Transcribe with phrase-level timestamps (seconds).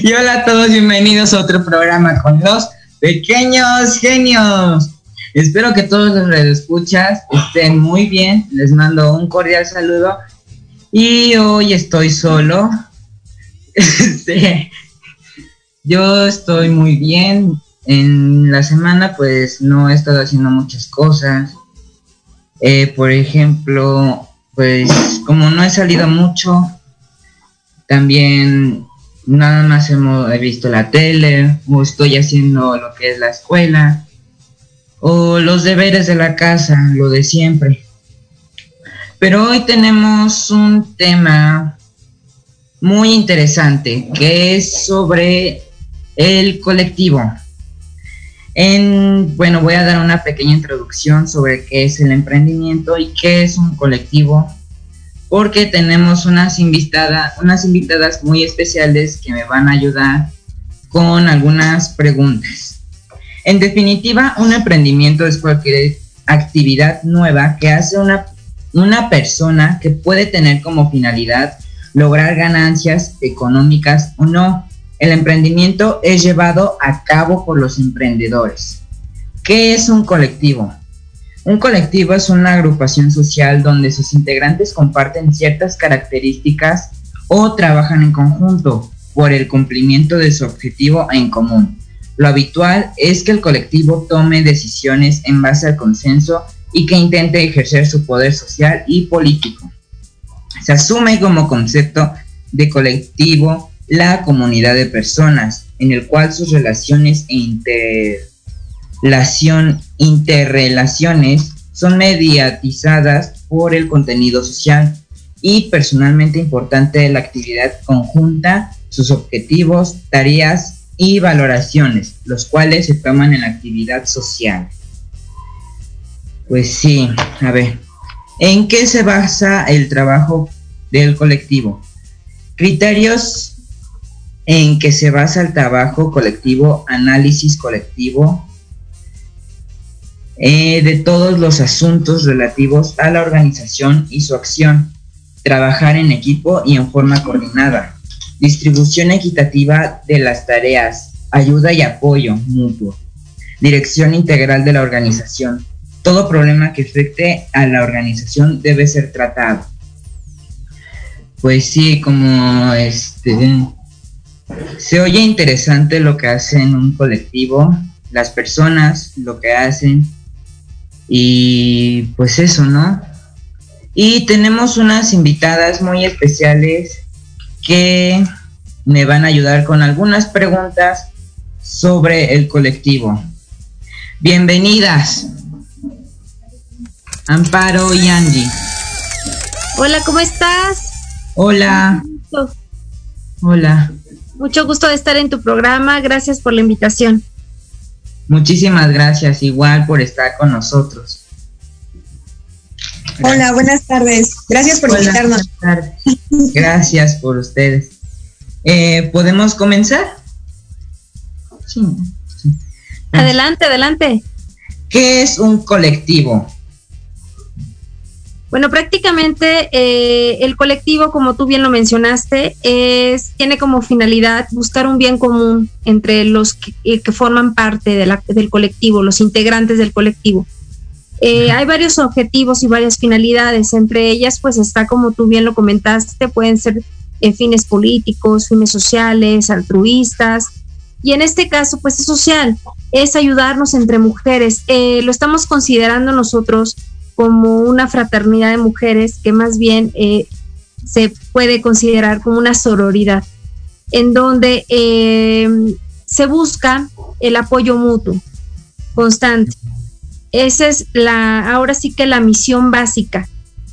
[0.00, 2.68] Y hola a todos, bienvenidos a otro programa con los
[3.00, 4.90] pequeños genios.
[5.34, 8.46] Espero que todos los escuchas estén muy bien.
[8.52, 10.18] Les mando un cordial saludo.
[10.92, 12.70] Y hoy estoy solo.
[13.74, 14.70] Este,
[15.82, 17.60] yo estoy muy bien.
[17.86, 21.50] En la semana pues no he estado haciendo muchas cosas.
[22.60, 24.90] Eh, por ejemplo, pues
[25.26, 26.68] como no he salido mucho,
[27.86, 28.87] también
[29.36, 34.06] nada más hemos, he visto la tele o estoy haciendo lo que es la escuela
[35.00, 37.84] o los deberes de la casa, lo de siempre.
[39.18, 41.78] Pero hoy tenemos un tema
[42.80, 45.62] muy interesante que es sobre
[46.16, 47.20] el colectivo.
[48.54, 53.42] En, bueno, voy a dar una pequeña introducción sobre qué es el emprendimiento y qué
[53.42, 54.52] es un colectivo
[55.28, 60.30] porque tenemos unas, invitadas unas invitadas muy especiales que me van a ayudar
[60.88, 62.80] con algunas preguntas.
[63.44, 68.26] En definitiva, un emprendimiento es cualquier actividad nueva que hace una,
[68.72, 71.58] una persona que puede tener como finalidad
[71.94, 74.66] lograr ganancias económicas o no.
[74.98, 78.82] El emprendimiento es llevado a cabo por los emprendedores.
[79.44, 80.74] ¿Qué es un colectivo?
[81.48, 86.90] Un colectivo es una agrupación social donde sus integrantes comparten ciertas características
[87.26, 91.78] o trabajan en conjunto por el cumplimiento de su objetivo en común.
[92.18, 97.42] Lo habitual es que el colectivo tome decisiones en base al consenso y que intente
[97.42, 99.72] ejercer su poder social y político.
[100.62, 102.12] Se asume como concepto
[102.52, 107.36] de colectivo la comunidad de personas, en el cual sus relaciones e
[109.98, 114.96] interrelaciones son mediatizadas por el contenido social
[115.40, 122.94] y personalmente importante de la actividad conjunta, sus objetivos, tareas y valoraciones, los cuales se
[122.94, 124.68] toman en la actividad social.
[126.48, 127.08] Pues sí,
[127.40, 127.78] a ver,
[128.40, 130.48] ¿en qué se basa el trabajo
[130.90, 131.80] del colectivo?
[132.56, 133.56] Criterios
[134.46, 138.47] en que se basa el trabajo colectivo, análisis colectivo,
[140.38, 144.92] eh, de todos los asuntos relativos a la organización y su acción,
[145.42, 147.96] trabajar en equipo y en forma coordinada,
[148.38, 152.96] distribución equitativa de las tareas, ayuda y apoyo mutuo,
[153.60, 155.64] dirección integral de la organización.
[156.02, 159.66] Todo problema que afecte a la organización debe ser tratado.
[161.40, 163.66] Pues sí, como este
[164.78, 167.76] se oye interesante lo que hacen un colectivo,
[168.10, 170.06] las personas, lo que hacen,
[171.08, 173.00] y pues eso, ¿no?
[173.94, 176.98] Y tenemos unas invitadas muy especiales
[177.66, 178.24] que
[178.84, 181.08] me van a ayudar con algunas preguntas
[181.62, 183.22] sobre el colectivo.
[184.20, 185.26] Bienvenidas.
[187.26, 188.50] Amparo y Angie.
[189.76, 190.92] Hola, ¿cómo estás?
[191.34, 192.02] Hola.
[193.42, 193.92] Hola.
[194.36, 196.00] Mucho gusto de estar en tu programa.
[196.00, 197.22] Gracias por la invitación.
[198.28, 201.22] Muchísimas gracias igual por estar con nosotros.
[203.22, 204.36] Hola, buenas tardes.
[204.48, 205.48] Gracias por invitarnos.
[206.30, 207.90] Gracias por ustedes.
[208.64, 210.16] Eh, ¿Podemos comenzar?
[211.66, 211.82] Sí.
[213.12, 214.22] Adelante, adelante.
[214.88, 216.46] ¿Qué es un colectivo?
[218.50, 224.86] Bueno, prácticamente eh, el colectivo, como tú bien lo mencionaste, es, tiene como finalidad buscar
[224.86, 230.46] un bien común entre los que, eh, forman parte del colectivo, los integrantes del colectivo.
[231.20, 235.52] Eh, hay varios objetivos y varias finalidades, entre ellas pues está, como tú bien lo
[235.52, 236.80] comentaste, pueden ser
[237.36, 240.46] fines políticos, fines sociales, altruistas,
[241.02, 242.56] y en este caso pues es social,
[242.92, 244.62] es ayudarnos entre mujeres.
[244.68, 246.76] lo estamos considerando nosotros
[247.18, 250.28] como una fraternidad de mujeres que más bien eh,
[250.86, 253.24] se puede considerar como una sororidad,
[253.90, 255.48] en donde eh,
[256.06, 256.88] se busca
[257.18, 258.14] el apoyo mutuo
[258.94, 259.50] constante.
[260.30, 263.28] Esa es la, ahora sí que la misión básica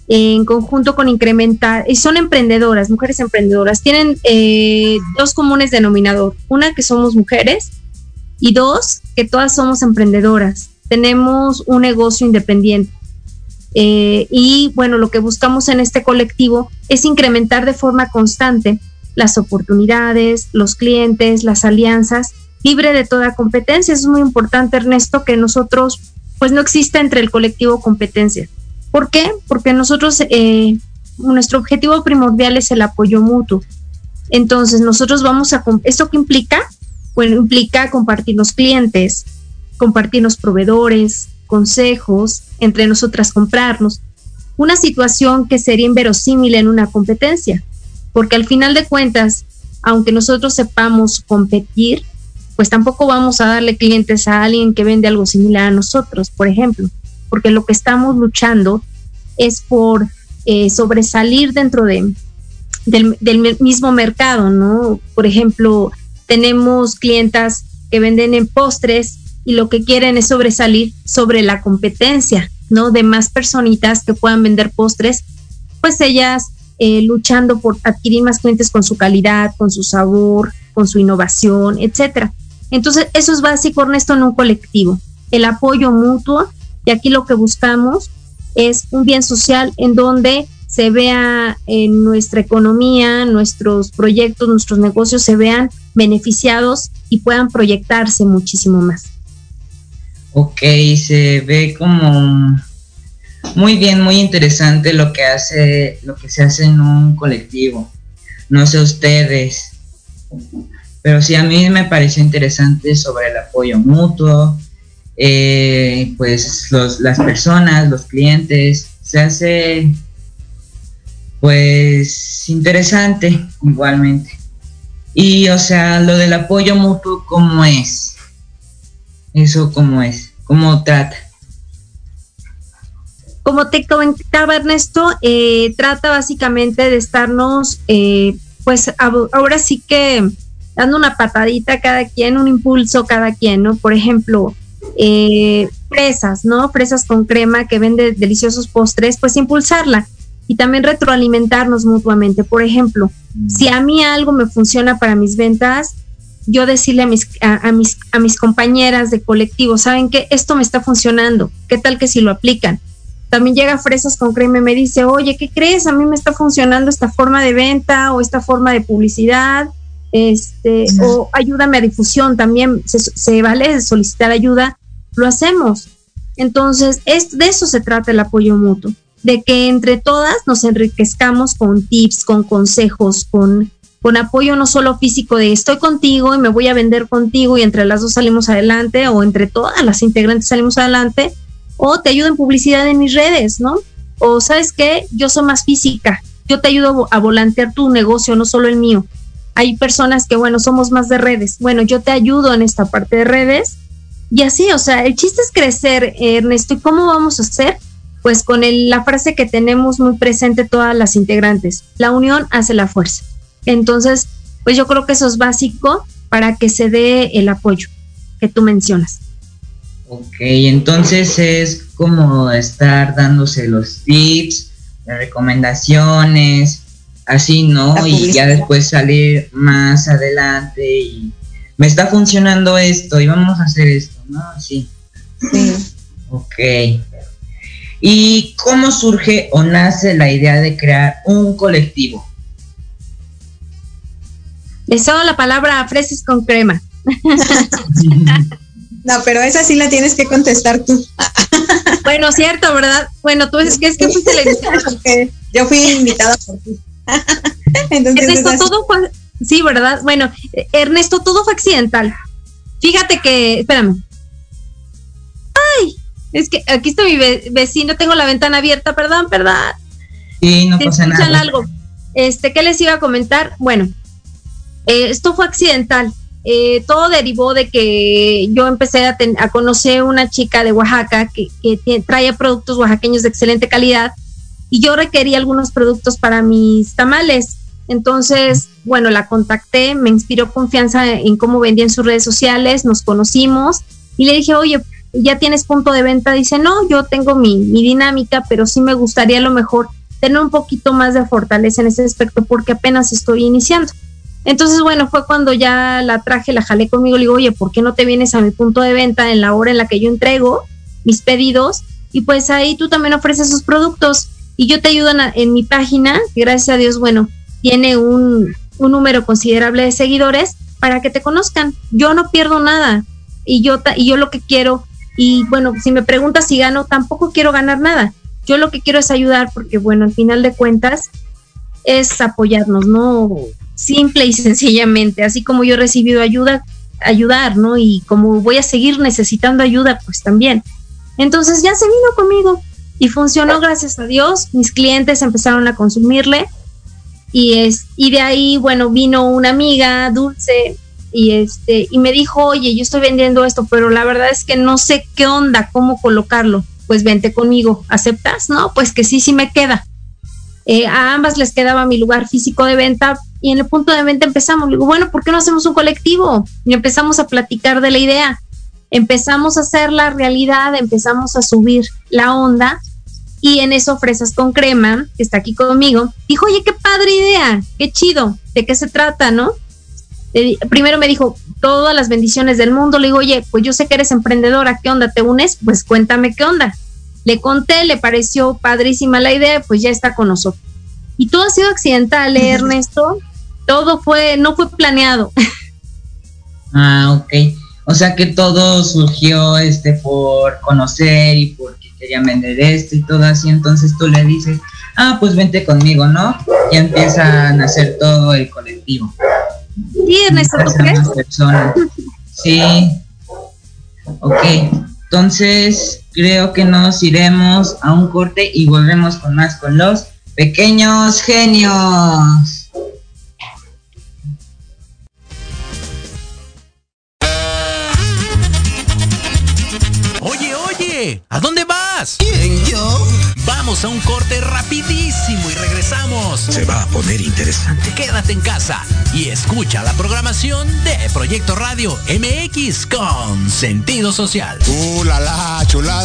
[0.08, 6.74] en conjunto con incrementar, y son emprendedoras, mujeres emprendedoras, tienen eh, dos comunes denominador, una
[6.74, 7.70] que somos mujeres
[8.40, 12.95] y dos que todas somos emprendedoras, tenemos un negocio independiente.
[13.78, 18.80] Eh, y bueno, lo que buscamos en este colectivo es incrementar de forma constante
[19.16, 22.34] las oportunidades, los clientes, las alianzas,
[22.64, 23.94] libre de toda competencia.
[23.94, 26.00] Es muy importante, Ernesto, que nosotros,
[26.40, 28.48] pues no exista entre el colectivo competencia.
[28.92, 29.30] ¿Por qué?
[29.48, 30.78] Porque nosotros, eh,
[31.18, 33.62] nuestro objetivo primordial es el apoyo mutuo.
[34.30, 36.62] Entonces, nosotros vamos a, ¿esto qué implica?
[37.14, 39.26] Bueno, implica compartir los clientes,
[39.78, 44.02] compartir los proveedores, consejos, entre nosotras comprarnos.
[44.58, 47.64] Una situación que sería inverosímil en una competencia,
[48.14, 49.46] porque al final de cuentas,
[49.82, 52.04] aunque nosotros sepamos competir,
[52.56, 56.48] pues tampoco vamos a darle clientes a alguien que vende algo similar a nosotros, por
[56.48, 56.90] ejemplo
[57.36, 58.82] porque lo que estamos luchando
[59.38, 60.08] es por
[60.46, 62.14] eh, sobresalir dentro de,
[62.86, 65.02] del, mismo mercado, ¿no?
[65.14, 65.92] Por ejemplo,
[66.28, 72.52] tenemos clientas que venden en postres y lo que quieren es sobresalir sobre la competencia,
[72.70, 72.92] ¿no?
[72.92, 75.24] De más personitas que puedan vender postres,
[75.80, 76.48] pues ellas
[76.80, 81.78] eh, luchando por adquirir más clientes con su calidad, con su sabor, con su innovación,
[81.80, 82.34] etcétera.
[82.72, 85.00] Entonces, eso es básico, Ernesto, en un colectivo.
[85.32, 86.50] El apoyo mutuo
[86.84, 88.10] y aquí lo que buscamos
[88.56, 95.22] es un bien social en donde se vea en nuestra economía, nuestros proyectos, nuestros negocios
[95.22, 99.15] se vean beneficiados y puedan proyectarse muchísimo más.
[100.38, 100.60] Ok,
[100.98, 102.60] se ve como
[103.56, 107.90] muy bien, muy interesante lo que hace, lo que se hace en un colectivo.
[108.50, 109.72] No sé ustedes,
[111.02, 114.60] pero sí a mí me pareció interesante sobre el apoyo mutuo,
[115.16, 119.90] eh, pues las personas, los clientes, se hace
[121.40, 124.38] pues interesante igualmente.
[125.14, 128.15] Y o sea, lo del apoyo mutuo, ¿cómo es?
[129.36, 131.18] Eso cómo es, cómo trata.
[133.44, 140.28] Como te comentaba Ernesto, eh, trata básicamente de estarnos, eh, pues ahora sí que
[140.74, 143.76] dando una patadita a cada quien, un impulso cada quien, ¿no?
[143.76, 144.56] Por ejemplo,
[144.98, 146.70] eh, fresas, ¿no?
[146.70, 150.08] Fresas con crema que vende deliciosos postres, pues impulsarla
[150.48, 152.46] y también retroalimentarnos mutuamente.
[152.46, 153.12] Por ejemplo,
[153.50, 155.96] si a mí algo me funciona para mis ventas,
[156.48, 160.28] yo decirle a mis, a, mis, a mis compañeras de colectivo, ¿saben qué?
[160.30, 162.80] Esto me está funcionando, ¿qué tal que si lo aplican?
[163.30, 165.88] También llega Fresas con Crema y me dice, oye, ¿qué crees?
[165.88, 169.68] A mí me está funcionando esta forma de venta o esta forma de publicidad,
[170.12, 174.78] este, o ayúdame a difusión también, se, se vale solicitar ayuda
[175.16, 175.90] lo hacemos.
[176.38, 178.92] Entonces, es, de eso se trata el apoyo mutuo,
[179.24, 183.72] de que entre todas nos enriquezcamos con tips, con consejos, con,
[184.06, 187.64] con apoyo no solo físico de estoy contigo y me voy a vender contigo y
[187.64, 191.34] entre las dos salimos adelante o entre todas las integrantes salimos adelante
[191.78, 193.80] o te ayudo en publicidad en mis redes, ¿no?
[194.20, 198.46] O sabes qué, yo soy más física, yo te ayudo a volantear tu negocio, no
[198.46, 199.08] solo el mío.
[199.56, 201.58] Hay personas que, bueno, somos más de redes.
[201.60, 203.78] Bueno, yo te ayudo en esta parte de redes
[204.30, 206.76] y así, o sea, el chiste es crecer, Ernesto.
[206.76, 207.80] ¿Y cómo vamos a hacer?
[208.22, 212.88] Pues con la frase que tenemos muy presente todas las integrantes, la unión hace la
[212.88, 213.24] fuerza.
[213.66, 214.28] Entonces,
[214.64, 217.88] pues yo creo que eso es básico para que se dé el apoyo
[218.40, 219.20] que tú mencionas.
[220.08, 224.72] Ok, entonces es como estar dándose los tips,
[225.06, 226.82] las recomendaciones,
[227.26, 228.06] así, ¿no?
[228.06, 231.32] Y ya después salir más adelante y
[231.78, 234.42] me está funcionando esto y vamos a hacer esto, ¿no?
[234.60, 234.88] Sí.
[235.52, 235.74] Sí.
[236.30, 236.56] Ok.
[238.02, 242.26] ¿Y cómo surge o nace la idea de crear un colectivo?
[244.88, 246.82] Les doy la palabra a fresas con crema.
[249.04, 251.06] no, pero esa sí la tienes que contestar tú.
[252.04, 253.08] bueno, cierto, ¿verdad?
[253.22, 254.78] Bueno, tú es que es que fuiste la invitada.
[255.54, 256.80] Yo fui invitada por ti.
[257.90, 259.10] Entonces, todo fue,
[259.44, 260.02] Sí, ¿verdad?
[260.04, 260.32] Bueno,
[260.72, 262.16] Ernesto, todo fue accidental.
[262.82, 264.02] Fíjate que, espérame.
[265.80, 265.96] Ay,
[266.32, 267.18] es que aquí está mi
[267.52, 269.56] vecino, tengo la ventana abierta, perdón, perdón.
[270.42, 271.40] Sí, no pasa nada.
[271.40, 271.66] algo.
[272.14, 273.56] Este, ¿qué les iba a comentar?
[273.58, 273.90] Bueno,
[274.86, 276.14] eh, esto fue accidental.
[276.44, 281.48] Eh, todo derivó de que yo empecé a, a conocer una chica de Oaxaca que,
[281.62, 284.12] que trae productos oaxaqueños de excelente calidad
[284.70, 287.58] y yo requería algunos productos para mis tamales.
[287.88, 293.02] Entonces, bueno, la contacté, me inspiró confianza en cómo vendía en sus redes sociales, nos
[293.02, 293.82] conocimos
[294.18, 294.82] y le dije, oye,
[295.14, 298.94] ya tienes punto de venta, dice, no, yo tengo mi, mi dinámica, pero sí me
[298.94, 299.88] gustaría a lo mejor
[300.20, 303.92] tener un poquito más de fortaleza en ese aspecto porque apenas estoy iniciando.
[304.46, 307.82] Entonces, bueno, fue cuando ya la traje, la jalé conmigo, le digo, oye, ¿por qué
[307.82, 310.08] no te vienes a mi punto de venta en la hora en la que yo
[310.08, 310.64] entrego
[311.04, 311.84] mis pedidos?
[312.12, 316.20] Y pues ahí tú también ofreces sus productos y yo te ayudo en, mi página,
[316.36, 317.28] gracias a Dios, bueno,
[317.62, 321.74] tiene un, un número considerable de seguidores para que te conozcan.
[321.92, 323.04] Yo no pierdo nada
[323.46, 324.86] y yo, y yo lo que quiero,
[325.18, 328.14] y bueno, si me preguntas si gano, tampoco quiero ganar nada.
[328.46, 331.10] Yo lo que quiero es ayudar porque, bueno, al final de cuentas
[331.84, 333.36] es apoyarnos, ¿no?
[333.86, 336.66] Simple y sencillamente, así como yo he recibido ayuda,
[337.02, 337.78] ayudar, ¿no?
[337.78, 340.64] Y como voy a seguir necesitando ayuda, pues también.
[341.20, 342.64] Entonces ya se vino conmigo
[342.98, 344.48] y funcionó gracias a Dios.
[344.54, 346.48] Mis clientes empezaron a consumirle
[347.32, 350.78] y es y de ahí, bueno, vino una amiga, Dulce,
[351.12, 354.56] y este y me dijo, "Oye, yo estoy vendiendo esto, pero la verdad es que
[354.56, 358.50] no sé qué onda, cómo colocarlo." Pues vente conmigo, ¿aceptas?
[358.50, 359.86] No, pues que sí, sí me queda.
[360.66, 364.04] Eh, a ambas les quedaba mi lugar físico de venta y en el punto de
[364.04, 364.70] venta empezamos.
[364.70, 366.46] digo, bueno, ¿por qué no hacemos un colectivo?
[366.66, 368.42] Y empezamos a platicar de la idea.
[368.90, 372.80] Empezamos a hacer la realidad, empezamos a subir la onda
[373.42, 377.62] y en eso Fresas con Crema, que está aquí conmigo, dijo, oye, qué padre idea,
[377.78, 379.52] qué chido, ¿de qué se trata, no?
[380.70, 383.94] primero me dijo, todas las bendiciones del mundo, le digo, oye, pues yo sé que
[383.94, 385.12] eres emprendedora, ¿qué onda?
[385.12, 385.58] ¿Te unes?
[385.64, 386.76] Pues cuéntame qué onda.
[387.26, 390.64] Le conté, le pareció padrísima la idea, pues ya está con nosotros.
[391.18, 393.18] Y todo ha sido accidental, ¿eh, Ernesto.
[393.68, 395.32] Todo fue, no fue planeado.
[396.78, 397.56] Ah, ok.
[397.86, 403.24] O sea que todo surgió este por conocer y porque quería vender esto y todo
[403.24, 403.48] así.
[403.48, 404.60] Entonces tú le dices,
[404.98, 406.38] ah, pues vente conmigo, ¿no?
[406.74, 409.14] Y empiezan a hacer todo el colectivo.
[409.94, 411.00] Sí, Ernesto, ¿tú crees?
[412.34, 412.62] Sí.
[414.20, 414.44] Ok.
[415.04, 421.22] Entonces, creo que nos iremos a un corte y volvemos con más con los pequeños
[421.22, 422.72] genios.
[430.22, 432.16] Oye, oye, ¿a dónde vas?
[432.18, 433.08] ¿Quién, yo?
[433.46, 436.40] Vamos a un corte rapidísimo y regresamos.
[436.40, 437.94] Se va a poner interesante.
[437.94, 438.82] Quédate en casa
[439.14, 444.60] y escucha la programación de Proyecto Radio MX con sentido social.
[444.68, 446.05] ¡Uh, la, la chulada!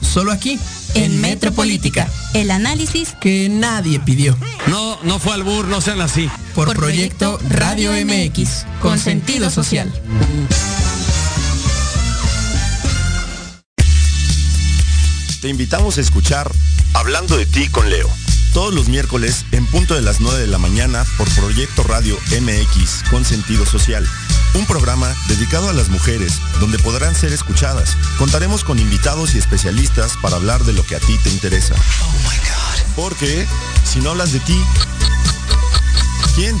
[0.00, 0.58] Solo aquí,
[0.94, 2.08] en, Metropolítica.
[2.34, 4.36] El análisis que nadie pidió.
[4.66, 6.28] No, no fue albur, no sean así.
[6.54, 9.92] Por, Por proyecto, proyecto Radio MX, con sentido social.
[15.40, 16.50] te invitamos a escuchar
[16.92, 18.08] Hablando de ti con Leo.
[18.52, 23.08] Todos los miércoles en punto de las 9 de la mañana por Proyecto Radio MX
[23.10, 24.06] con sentido social.
[24.54, 27.96] Un programa dedicado a las mujeres donde podrán ser escuchadas.
[28.18, 31.74] Contaremos con invitados y especialistas para hablar de lo que a ti te interesa.
[32.02, 32.94] Oh my God.
[32.96, 33.46] Porque
[33.84, 34.60] si no hablas de ti,
[36.34, 36.60] ¿quién?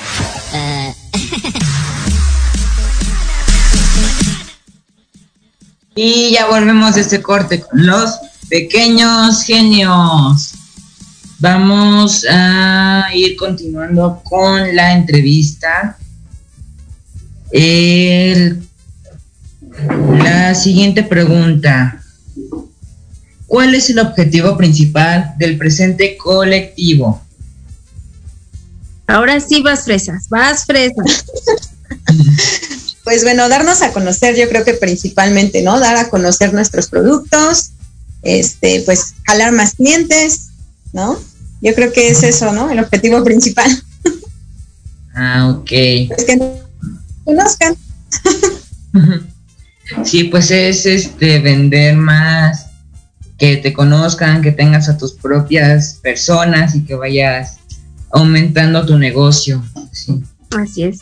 [5.95, 8.11] Y ya volvemos de este corte con los
[8.49, 10.53] pequeños genios.
[11.39, 15.97] Vamos a ir continuando con la entrevista.
[17.51, 18.63] El-
[20.23, 22.01] la siguiente pregunta.
[23.47, 27.21] ¿Cuál es el objetivo principal del presente colectivo?
[29.07, 31.25] Ahora sí vas fresas, vas fresas.
[33.03, 35.79] Pues bueno, darnos a conocer, yo creo que principalmente, ¿no?
[35.79, 37.71] Dar a conocer nuestros productos,
[38.21, 40.49] este, pues jalar más clientes,
[40.93, 41.19] ¿no?
[41.61, 42.69] Yo creo que es eso, ¿no?
[42.69, 43.69] El objetivo principal.
[45.13, 45.71] Ah, ok.
[45.71, 46.59] Es que nos
[47.25, 47.75] conozcan.
[50.05, 52.67] Sí, pues es este vender más,
[53.37, 57.57] que te conozcan, que tengas a tus propias personas y que vayas
[58.11, 59.63] aumentando tu negocio.
[59.91, 60.23] Sí.
[60.51, 60.99] Así es.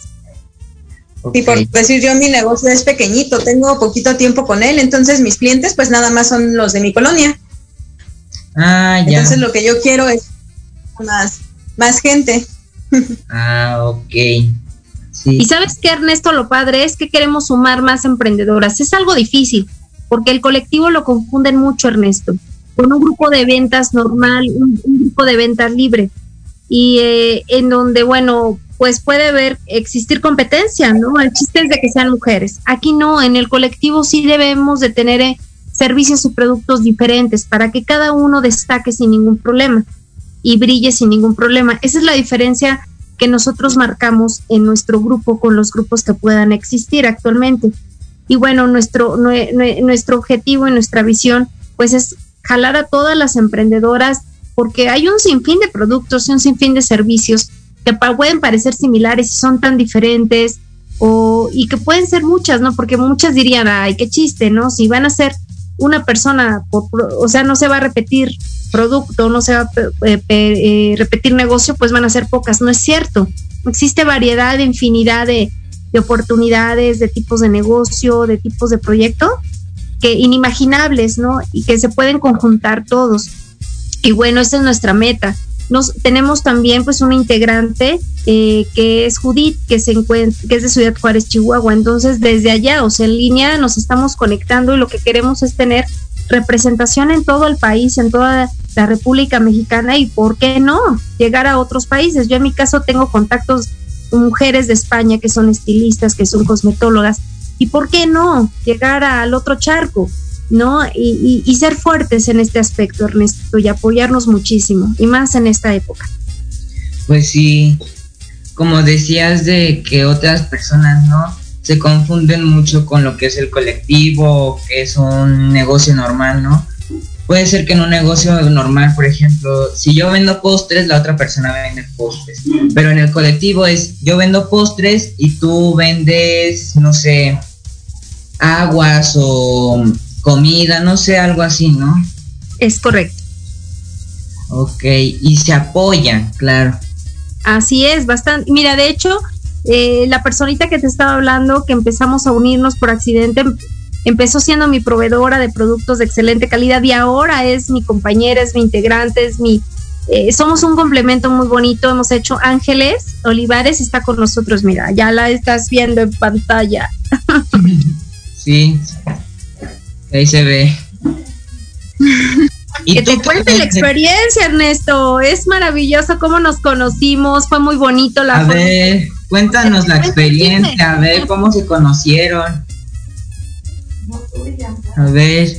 [1.33, 5.37] Y por decir yo, mi negocio es pequeñito, tengo poquito tiempo con él, entonces mis
[5.37, 7.37] clientes pues nada más son los de mi colonia.
[8.55, 9.19] Ah, ya.
[9.19, 10.27] Entonces lo que yo quiero es
[10.99, 11.39] más,
[11.77, 12.45] más gente.
[13.29, 14.15] Ah, ok.
[15.25, 18.79] Y sabes que Ernesto, lo padre es que queremos sumar más emprendedoras.
[18.79, 19.69] Es algo difícil,
[20.07, 22.33] porque el colectivo lo confunden mucho, Ernesto,
[22.75, 26.09] con un grupo de ventas normal, un, un grupo de ventas libre,
[26.67, 31.19] y eh, en donde, bueno, pues puede haber, existir competencia, ¿no?
[31.19, 32.61] El chiste es de que sean mujeres.
[32.65, 35.37] Aquí no, en el colectivo sí debemos de tener eh,
[35.73, 39.83] servicios y productos diferentes para que cada uno destaque sin ningún problema
[40.41, 41.77] y brille sin ningún problema.
[41.81, 42.79] Esa es la diferencia
[43.17, 47.71] que nosotros marcamos en nuestro grupo con los grupos que puedan existir actualmente.
[48.29, 53.17] Y bueno, nuestro, nue- nue- nuestro objetivo y nuestra visión pues es jalar a todas
[53.17, 54.21] las emprendedoras
[54.55, 57.49] porque hay un sinfín de productos y un sinfín de servicios
[57.93, 60.59] pueden parecer similares y son tan diferentes
[60.97, 62.75] o, y que pueden ser muchas, ¿no?
[62.75, 64.69] Porque muchas dirían, ay, qué chiste, ¿no?
[64.69, 65.33] Si van a ser
[65.77, 68.31] una persona, o sea, no se va a repetir
[68.71, 69.69] producto, no se va a
[70.05, 72.59] eh, pe- repetir negocio, pues van a ser pocas.
[72.61, 73.27] No es cierto.
[73.65, 75.49] Existe variedad, infinidad de,
[75.93, 79.29] de oportunidades, de tipos de negocio, de tipos de proyecto,
[80.01, 81.39] que inimaginables, ¿no?
[81.53, 83.29] Y que se pueden conjuntar todos.
[84.03, 85.35] Y bueno, esa es nuestra meta.
[85.69, 90.63] Nos, tenemos también pues una integrante eh, que es Judith, que se encuentra, que es
[90.63, 91.73] de Ciudad Juárez, Chihuahua.
[91.73, 95.55] Entonces, desde allá, o sea, en línea nos estamos conectando y lo que queremos es
[95.55, 95.85] tener
[96.29, 100.79] representación en todo el país, en toda la República Mexicana y, ¿por qué no?
[101.17, 102.27] Llegar a otros países.
[102.27, 103.69] Yo en mi caso tengo contactos
[104.09, 107.19] con mujeres de España que son estilistas, que son cosmetólogas.
[107.57, 108.51] ¿Y por qué no?
[108.63, 110.09] Llegar al otro charco,
[110.49, 110.85] ¿no?
[110.93, 115.47] Y, y- y ser fuertes en este aspecto, Ernesto, y apoyarnos muchísimo, y más en
[115.47, 116.09] esta época.
[117.07, 117.77] Pues sí,
[118.53, 121.25] como decías de que otras personas, ¿no?
[121.61, 126.65] Se confunden mucho con lo que es el colectivo, que es un negocio normal, ¿no?
[127.27, 131.15] Puede ser que en un negocio normal, por ejemplo, si yo vendo postres, la otra
[131.15, 132.39] persona vende postres.
[132.73, 137.37] Pero en el colectivo es, yo vendo postres y tú vendes, no sé,
[138.39, 139.83] aguas o
[140.29, 141.95] comida, no sé, algo así, ¿no?
[142.59, 143.21] Es correcto.
[144.49, 146.77] Ok, y se apoyan, claro.
[147.43, 148.51] Así es, bastante.
[148.51, 149.19] Mira, de hecho,
[149.65, 153.57] eh, la personita que te estaba hablando, que empezamos a unirnos por accidente, em-
[154.05, 158.55] empezó siendo mi proveedora de productos de excelente calidad y ahora es mi compañera, es
[158.55, 159.61] mi integrante, es mi...
[160.11, 165.11] eh, somos un complemento muy bonito, hemos hecho Ángeles Olivares, está con nosotros, mira, ya
[165.11, 166.89] la estás viendo en pantalla.
[168.35, 168.79] Sí.
[170.13, 170.75] Ahí se ve.
[172.85, 175.19] que te cuente la experiencia, Ernesto.
[175.19, 180.93] Es maravilloso cómo nos conocimos, fue muy bonito la A forma- ver, cuéntanos la experiencia,
[180.93, 182.65] a ver cómo se conocieron.
[184.97, 185.49] A ver,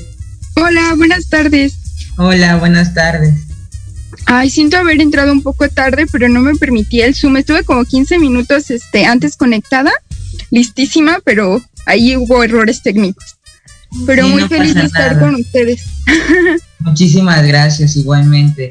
[0.57, 1.75] Hola, buenas tardes.
[2.19, 3.35] hola, buenas tardes.
[4.27, 7.37] Ay, siento haber entrado un poco tarde, pero no me permitía el Zoom.
[7.37, 9.93] Estuve como 15 minutos este, antes conectada,
[10.51, 13.37] listísima, pero ahí hubo errores técnicos.
[14.07, 15.21] Pero Sí, muy no feliz de estar nada.
[15.21, 15.83] con ustedes.
[16.79, 18.71] Muchísimas gracias, igualmente.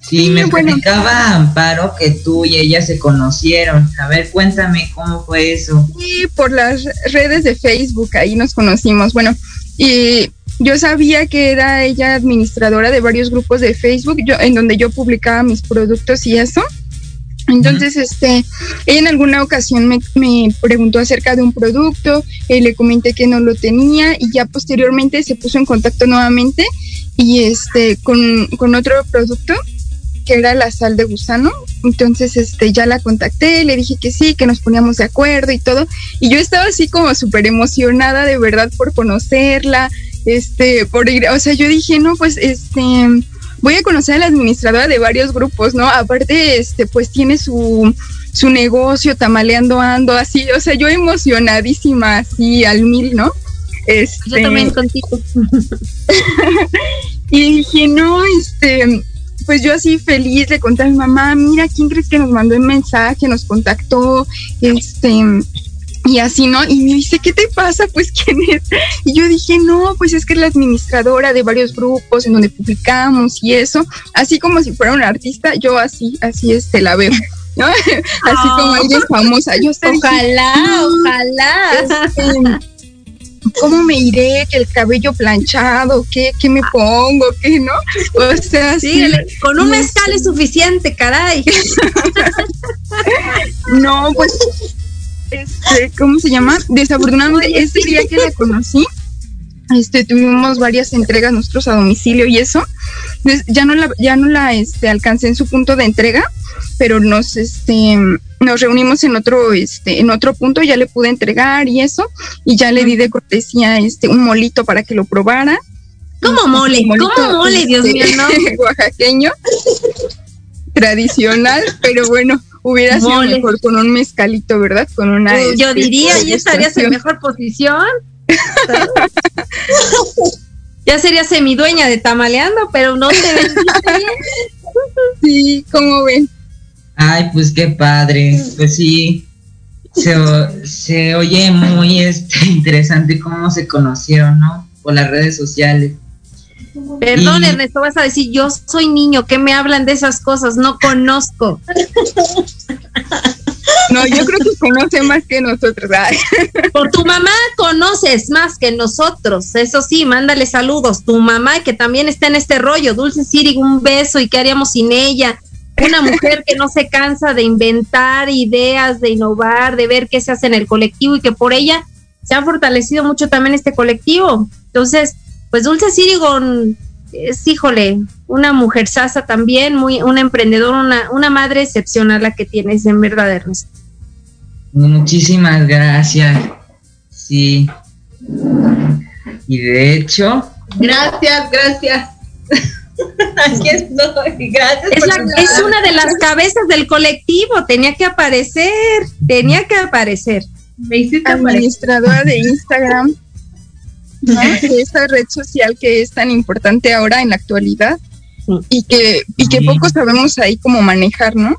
[0.00, 3.88] Sí, me platicaba Amparo que tú y ella se conocieron.
[3.98, 5.88] A ver, cuéntame cómo fue eso.
[5.98, 9.12] Sí, por las redes de Facebook, ahí nos conocimos.
[9.12, 9.36] Bueno,
[9.78, 14.76] y yo sabía que era ella administradora de varios grupos de Facebook, yo, en donde
[14.76, 16.62] yo publicaba mis productos y eso.
[17.48, 18.44] Entonces, este,
[18.86, 19.98] en alguna ocasión me,
[20.60, 25.22] preguntó acerca de un producto, eh, le comenté que no lo tenía y ya posteriormente
[25.22, 26.64] se puso en contacto nuevamente
[27.16, 29.54] y este con, con otro producto
[30.24, 31.50] que era la sal de gusano.
[31.82, 35.58] Entonces, este, ya la contacté, le dije que sí, que nos poníamos de acuerdo y
[35.58, 35.86] todo.
[36.20, 39.90] Y yo estaba así como súper emocionada de verdad por conocerla,
[40.26, 42.80] este, por ir, o sea, yo dije, no, pues, este,
[43.62, 45.86] voy a conocer a la administradora de varios grupos, ¿no?
[45.86, 47.94] Aparte, este, pues tiene su,
[48.32, 53.32] su negocio, tamaleando ando, así, o sea, yo emocionadísima, así, al mil, ¿no?
[53.86, 55.08] Este, yo también contigo.
[57.30, 59.02] y dije, no, este,
[59.46, 62.54] pues yo así feliz le conté a mi mamá, mira, ¿quién crees que nos mandó
[62.54, 64.26] el mensaje, nos contactó,
[64.60, 65.08] este,
[66.10, 66.64] y así, ¿no?
[66.64, 67.86] Y me dice, ¿qué te pasa?
[67.92, 68.62] Pues, ¿quién es?
[69.04, 72.48] Y yo dije, no, pues es que es la administradora de varios grupos en donde
[72.48, 77.12] publicamos y eso, así como si fuera una artista, yo así, así este, la veo.
[77.56, 77.66] ¿no?
[77.66, 79.54] Así como ella famosa.
[79.60, 82.06] Yo ojalá, ojalá.
[82.06, 82.60] Este,
[83.60, 84.46] ¿cómo me iré?
[84.50, 87.26] Que el cabello planchado, ¿qué, qué me pongo?
[87.40, 87.72] ¿Qué no?
[88.14, 89.10] O sea, sí.
[89.40, 91.44] con un mezcal es suficiente, caray.
[93.80, 94.38] no, pues,
[95.30, 96.58] este, ¿cómo se llama?
[96.68, 98.84] Desafortunadamente, ese día que la conocí,
[99.76, 102.66] este, tuvimos varias entregas nosotros a domicilio y eso.
[103.46, 106.24] ya no la, ya no la este, alcancé en su punto de entrega,
[106.78, 107.96] pero nos, este,
[108.40, 112.06] nos reunimos en otro, este, en otro punto, ya le pude entregar y eso,
[112.44, 115.58] y ya le di de cortesía este, un molito para que lo probara.
[116.20, 116.82] ¿Cómo mole?
[116.86, 118.24] ¿Cómo mole, Dios mío, no?
[118.58, 119.30] oaxaqueño,
[120.74, 124.88] tradicional, pero bueno, hubiera sido mejor con un mezcalito, ¿verdad?
[124.94, 125.36] Con una.
[125.56, 127.86] yo este, diría, ya estarías en mejor posición.
[130.86, 134.00] ya sería semidueña de tamaleando, pero no te vendiste bien.
[135.22, 136.28] Sí, ¿cómo ven?
[136.94, 138.40] Ay, pues qué padre.
[138.56, 139.26] Pues sí,
[139.92, 144.68] se, oye muy este, interesante cómo se conocieron, ¿no?
[144.82, 145.92] Por las redes sociales.
[147.00, 150.56] Perdón, Ernesto, vas a decir, yo soy niño, ¿qué me hablan de esas cosas?
[150.56, 151.60] No conozco.
[153.90, 155.90] No, yo creo que conoce más que nosotros.
[156.72, 159.54] Por tu mamá conoces más que nosotros.
[159.54, 161.04] Eso sí, mándale saludos.
[161.04, 162.94] Tu mamá que también está en este rollo.
[162.94, 165.38] Dulce Siri, un beso y qué haríamos sin ella.
[165.84, 170.32] Una mujer que no se cansa de inventar ideas, de innovar, de ver qué se
[170.32, 171.84] hace en el colectivo y que por ella
[172.22, 174.48] se ha fortalecido mucho también este colectivo.
[174.66, 175.16] Entonces,
[175.50, 176.76] pues Dulce Sirigon
[177.12, 182.46] es, híjole, una mujer sasa también, muy, una emprendedora, una, una madre excepcional la que
[182.46, 183.68] tienes, en verdad, Ernesto.
[184.72, 186.38] Muchísimas gracias.
[187.10, 187.68] Sí.
[189.48, 190.48] Y de hecho.
[190.76, 192.10] Gracias, gracias.
[193.46, 194.92] Aquí estoy, gracias.
[194.92, 200.44] Es, es una de las cabezas del colectivo, tenía que aparecer, tenía que aparecer.
[200.76, 203.14] Me hiciste administradora de Instagram,
[204.60, 207.98] de esta red social que es tan importante ahora en la actualidad
[208.68, 211.56] y que, y que poco sabemos ahí cómo manejar, ¿no?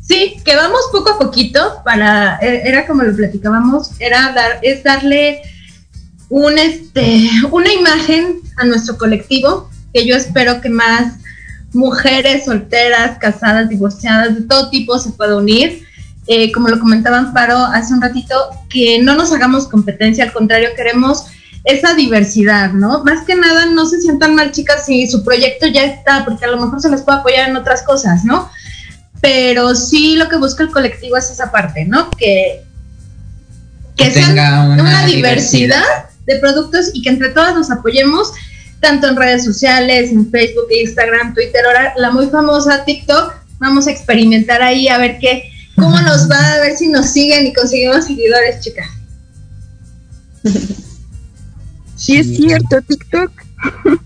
[0.00, 4.82] Sí, que vamos poco a poquito para, e, era como lo platicábamos, era dar, es
[4.82, 5.42] darle
[6.28, 11.14] un este, una imagen a nuestro colectivo, que yo espero que más
[11.72, 15.84] mujeres solteras, casadas, divorciadas, de todo tipo se puedan unir.
[16.32, 18.34] Eh, como lo comentaban Paro hace un ratito,
[18.68, 21.24] que no nos hagamos competencia, al contrario, queremos
[21.64, 23.02] esa diversidad, ¿no?
[23.02, 26.48] Más que nada, no se sientan mal, chicas, si su proyecto ya está, porque a
[26.48, 28.48] lo mejor se les puede apoyar en otras cosas, ¿no?
[29.20, 32.10] pero sí lo que busca el colectivo es esa parte, ¿no?
[32.10, 32.64] Que,
[33.96, 35.82] que, sea una, diversidad,
[36.26, 38.32] de productos y que entre todas nos apoyemos,
[38.80, 43.90] tanto en redes sociales, en Facebook, Instagram, Twitter, ahora la muy famosa TikTok, vamos a
[43.90, 48.04] experimentar ahí a ver qué, cómo nos va, a ver si nos siguen y conseguimos
[48.04, 48.88] seguidores, chicas.
[51.96, 53.30] Sí, es cierto, TikTok.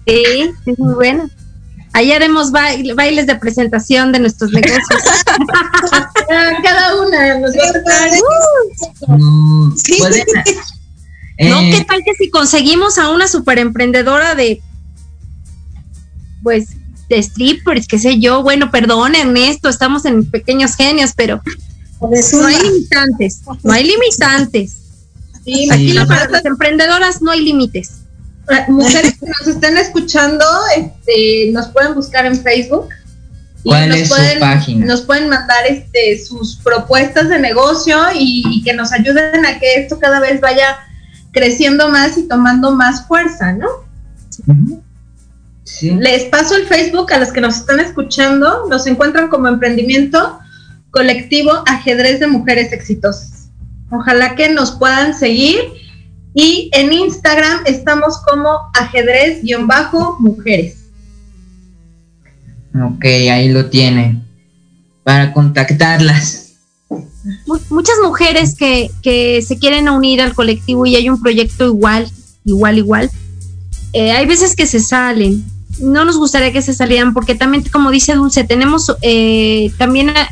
[0.06, 1.30] Sí, es muy buena.
[1.92, 4.82] Ahí haremos bailes de presentación de nuestros negocios.
[6.62, 7.62] Cada una nos va
[9.06, 14.60] a mm, No, ¿qué eh, tal que si conseguimos a una super emprendedora de,
[16.42, 16.66] pues,
[17.10, 18.42] strippers, qué sé yo?
[18.42, 21.40] Bueno, perdón, Ernesto, estamos en pequeños genios, pero
[22.00, 24.76] no hay limitantes, no hay limitantes.
[25.70, 28.00] Aquí para las emprendedoras no hay límites.
[28.68, 30.44] Mujeres que nos estén escuchando,
[30.76, 32.88] este, nos pueden buscar en Facebook.
[33.62, 34.86] y ¿Cuál nos es su pueden, página?
[34.86, 39.76] Nos pueden mandar este, sus propuestas de negocio y, y que nos ayuden a que
[39.76, 40.78] esto cada vez vaya
[41.32, 43.66] creciendo más y tomando más fuerza, ¿no?
[46.00, 48.66] Les paso el Facebook a los que nos están escuchando.
[48.68, 50.38] Nos encuentran como emprendimiento
[50.90, 53.48] colectivo ajedrez de mujeres exitosas.
[53.90, 55.58] Ojalá que nos puedan seguir.
[56.34, 60.76] Y en Instagram estamos como ajedrez-mujeres.
[62.74, 64.24] Ok, ahí lo tienen.
[65.04, 66.54] Para contactarlas.
[67.46, 72.10] Mu- muchas mujeres que, que se quieren unir al colectivo y hay un proyecto igual,
[72.44, 73.10] igual, igual.
[73.92, 75.44] eh, hay veces que se salen.
[75.80, 80.28] No nos gustaría que se salieran porque también, como dice Dulce, tenemos eh, también eh,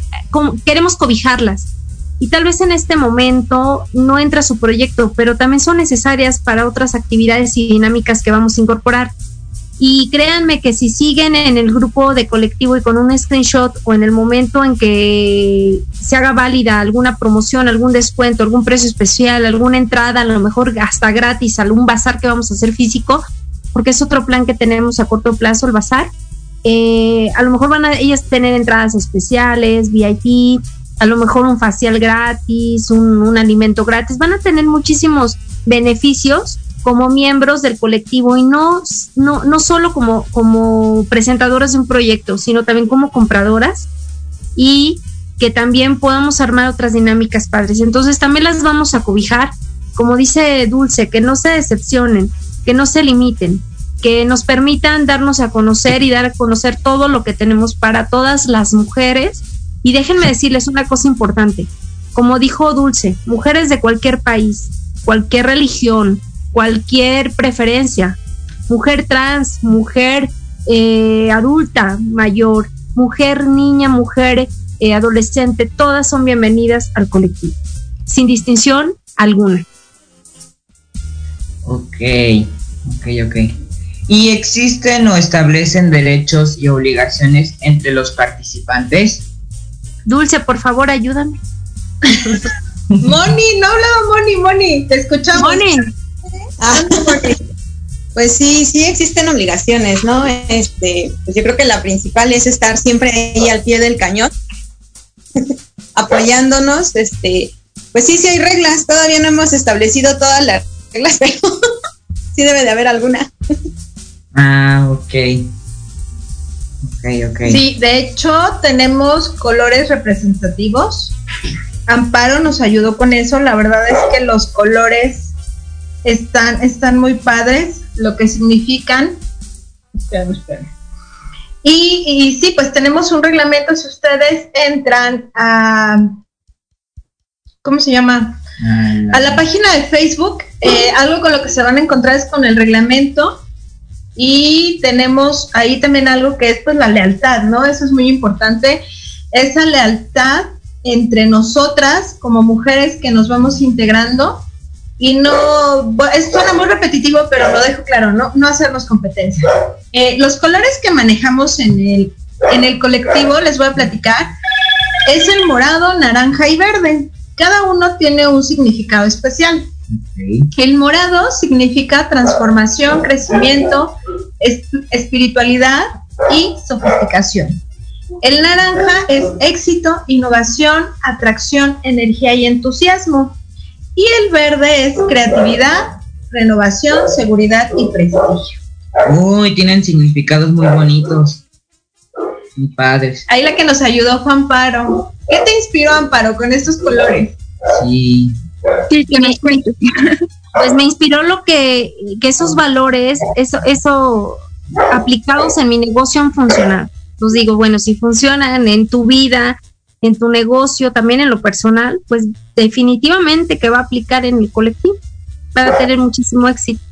[0.64, 1.74] queremos cobijarlas.
[2.20, 6.68] Y tal vez en este momento no entra su proyecto, pero también son necesarias para
[6.68, 9.10] otras actividades y dinámicas que vamos a incorporar.
[9.84, 13.94] Y créanme que si siguen en el grupo de colectivo y con un screenshot o
[13.94, 19.44] en el momento en que se haga válida alguna promoción, algún descuento, algún precio especial,
[19.44, 23.24] alguna entrada, a lo mejor hasta gratis, algún bazar que vamos a hacer físico,
[23.72, 26.10] porque es otro plan que tenemos a corto plazo, el bazar.
[26.64, 30.62] Eh, a lo mejor van a ellas tener entradas especiales, VIP,
[30.98, 36.58] a lo mejor un facial gratis, un, un alimento gratis, van a tener muchísimos beneficios
[36.82, 38.82] como miembros del colectivo y no,
[39.14, 43.88] no, no solo como, como presentadoras de un proyecto, sino también como compradoras
[44.56, 45.00] y
[45.38, 47.80] que también podamos armar otras dinámicas padres.
[47.80, 49.50] Entonces también las vamos a cobijar,
[49.94, 52.30] como dice Dulce, que no se decepcionen,
[52.64, 53.62] que no se limiten,
[54.00, 58.08] que nos permitan darnos a conocer y dar a conocer todo lo que tenemos para
[58.08, 59.42] todas las mujeres.
[59.82, 61.66] Y déjenme decirles una cosa importante,
[62.12, 66.20] como dijo Dulce, mujeres de cualquier país, cualquier religión,
[66.52, 68.18] cualquier preferencia,
[68.68, 70.28] mujer trans, mujer
[70.66, 74.48] eh, adulta, mayor, mujer, niña, mujer,
[74.80, 77.54] eh, adolescente, todas son bienvenidas al colectivo,
[78.04, 79.64] sin distinción alguna.
[81.64, 81.96] Ok,
[82.88, 83.36] ok, ok.
[84.08, 89.22] ¿Y existen o establecen derechos y obligaciones entre los participantes?
[90.04, 91.38] Dulce, por favor, ayúdame.
[92.88, 95.42] Moni, no hablaba Moni, Moni, te escuchamos.
[95.42, 95.76] Moni.
[96.58, 96.82] Ah,
[98.14, 100.26] pues sí, sí existen obligaciones, ¿no?
[100.26, 104.30] Este, pues yo creo que la principal es estar siempre ahí al pie del cañón,
[105.94, 107.54] apoyándonos, este,
[107.92, 111.60] pues sí, sí hay reglas, todavía no hemos establecido todas las reglas, pero
[112.34, 113.30] sí debe de haber alguna.
[114.34, 115.14] Ah, ok.
[116.84, 117.38] Ok, ok.
[117.50, 121.14] Sí, de hecho tenemos colores representativos.
[121.86, 123.40] Amparo nos ayudó con eso.
[123.40, 125.32] La verdad es que los colores
[126.04, 129.16] están, están muy padres, lo que significan.
[129.94, 130.68] Espérame, espérame.
[131.62, 133.76] Y, y sí, pues tenemos un reglamento.
[133.76, 136.08] Si ustedes entran a.
[137.62, 138.41] ¿Cómo se llama?
[139.12, 142.26] A la página de Facebook, eh, algo con lo que se van a encontrar es
[142.26, 143.42] con el reglamento
[144.14, 147.64] y tenemos ahí también algo que es pues la lealtad, ¿no?
[147.64, 148.82] Eso es muy importante,
[149.32, 150.44] esa lealtad
[150.84, 154.44] entre nosotras como mujeres que nos vamos integrando
[154.98, 159.48] y no, es suena muy repetitivo, pero lo dejo claro, no, no hacernos competencia.
[159.92, 162.12] Eh, los colores que manejamos en el,
[162.52, 164.28] en el colectivo, les voy a platicar,
[165.12, 167.08] es el morado, naranja y verde.
[167.42, 169.64] Cada uno tiene un significado especial.
[170.56, 173.96] El morado significa transformación, crecimiento,
[174.38, 175.82] es- espiritualidad
[176.30, 177.60] y sofisticación.
[178.22, 183.36] El naranja es éxito, innovación, atracción, energía y entusiasmo.
[183.96, 185.96] Y el verde es creatividad,
[186.30, 188.60] renovación, seguridad y prestigio.
[189.18, 191.42] Uy, tienen significados muy bonitos.
[192.56, 193.26] Muy padres.
[193.28, 195.11] Ahí la que nos ayudó fue Amparo.
[195.28, 197.36] ¿Qué te inspiró Amparo con estos colores?
[197.82, 198.32] Sí.
[198.90, 199.74] Sí, que me cuentes.
[200.54, 204.36] Pues me inspiró lo que, que esos valores, eso, eso
[204.92, 206.90] aplicados en mi negocio han funcionado.
[207.18, 209.58] Pues digo, bueno, si funcionan en tu vida,
[210.02, 214.52] en tu negocio, también en lo personal, pues definitivamente que va a aplicar en el
[214.52, 214.94] colectivo
[215.54, 216.82] para tener muchísimo éxito.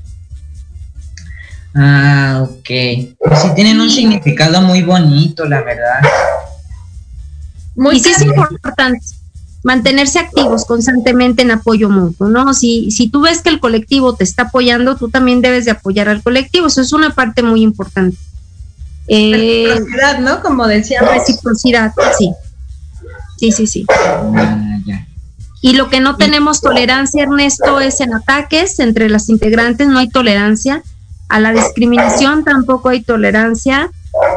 [1.74, 2.68] Ah, ok.
[3.18, 6.00] Pues sí tienen un significado muy bonito, la verdad.
[7.92, 9.00] Y sí es importante
[9.62, 12.54] mantenerse activos constantemente en apoyo mutuo, ¿no?
[12.54, 16.08] Si, si tú ves que el colectivo te está apoyando, tú también debes de apoyar
[16.08, 18.16] al colectivo, eso es una parte muy importante.
[19.08, 20.40] Eh, Reciprocidad, ¿no?
[20.40, 21.00] Como decía.
[21.00, 22.32] Reciprocidad, sí.
[23.38, 23.86] Sí, sí, sí.
[25.62, 30.08] Y lo que no tenemos tolerancia, Ernesto, es en ataques entre las integrantes, no hay
[30.08, 30.82] tolerancia.
[31.28, 33.90] A la discriminación tampoco hay tolerancia.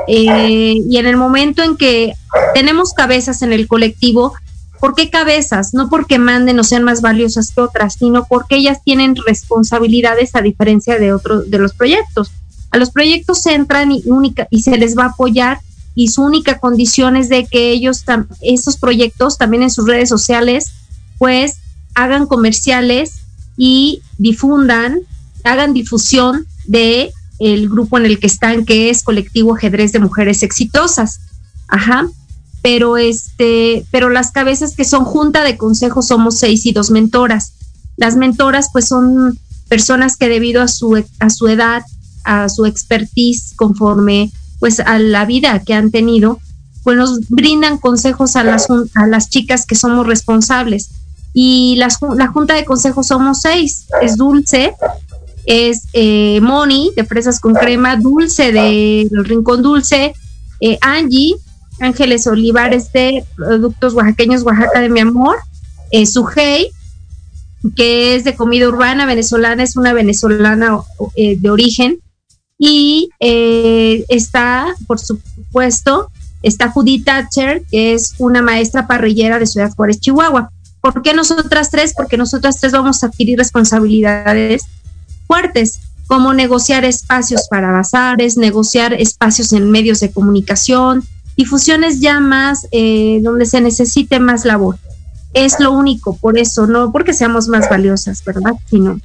[0.07, 2.13] Eh, y en el momento en que
[2.53, 4.33] tenemos cabezas en el colectivo,
[4.79, 5.73] ¿por qué cabezas?
[5.73, 10.41] No porque manden o sean más valiosas que otras, sino porque ellas tienen responsabilidades a
[10.41, 12.31] diferencia de otros de los proyectos.
[12.71, 15.59] A los proyectos se entran y, única, y se les va a apoyar
[15.95, 18.03] y su única condición es de que ellos,
[18.41, 20.71] esos proyectos también en sus redes sociales,
[21.17, 21.57] pues
[21.93, 23.13] hagan comerciales
[23.57, 25.01] y difundan,
[25.43, 27.11] hagan difusión de
[27.51, 31.19] el grupo en el que están, que es Colectivo Ajedrez de Mujeres Exitosas.
[31.67, 32.07] Ajá.
[32.61, 37.53] Pero este, pero las cabezas que son junta de consejo somos seis y dos mentoras.
[37.97, 41.83] Las mentoras, pues, son personas que debido a su, a su edad,
[42.23, 46.39] a su expertise, conforme pues a la vida que han tenido,
[46.83, 50.89] pues nos brindan consejos a las, a las chicas que somos responsables.
[51.33, 53.87] Y las, la junta de consejos somos seis.
[54.01, 54.73] Es Dulce,
[55.45, 60.13] es eh, Moni de Fresas con Crema, Dulce de Rincón Dulce,
[60.59, 61.35] eh, Angie,
[61.79, 65.37] Ángeles Olivares de Productos Oaxaqueños Oaxaca de mi amor,
[65.91, 66.71] eh, Sujei,
[67.75, 70.79] que es de comida urbana venezolana, es una venezolana
[71.15, 71.99] eh, de origen,
[72.57, 76.09] y está, por supuesto,
[76.43, 80.49] está Judith Thatcher, que es una maestra parrillera de Ciudad Juárez, Chihuahua.
[80.79, 81.93] ¿Por qué nosotras tres?
[81.93, 84.63] Porque nosotras tres vamos a adquirir responsabilidades
[85.27, 91.03] fuertes, como negociar espacios para bazares, negociar espacios en medios de comunicación,
[91.37, 94.77] difusiones ya más eh, donde se necesite más labor.
[95.33, 98.53] Es lo único, por eso, no porque seamos más valiosas, ¿verdad?
[98.69, 98.99] Sino.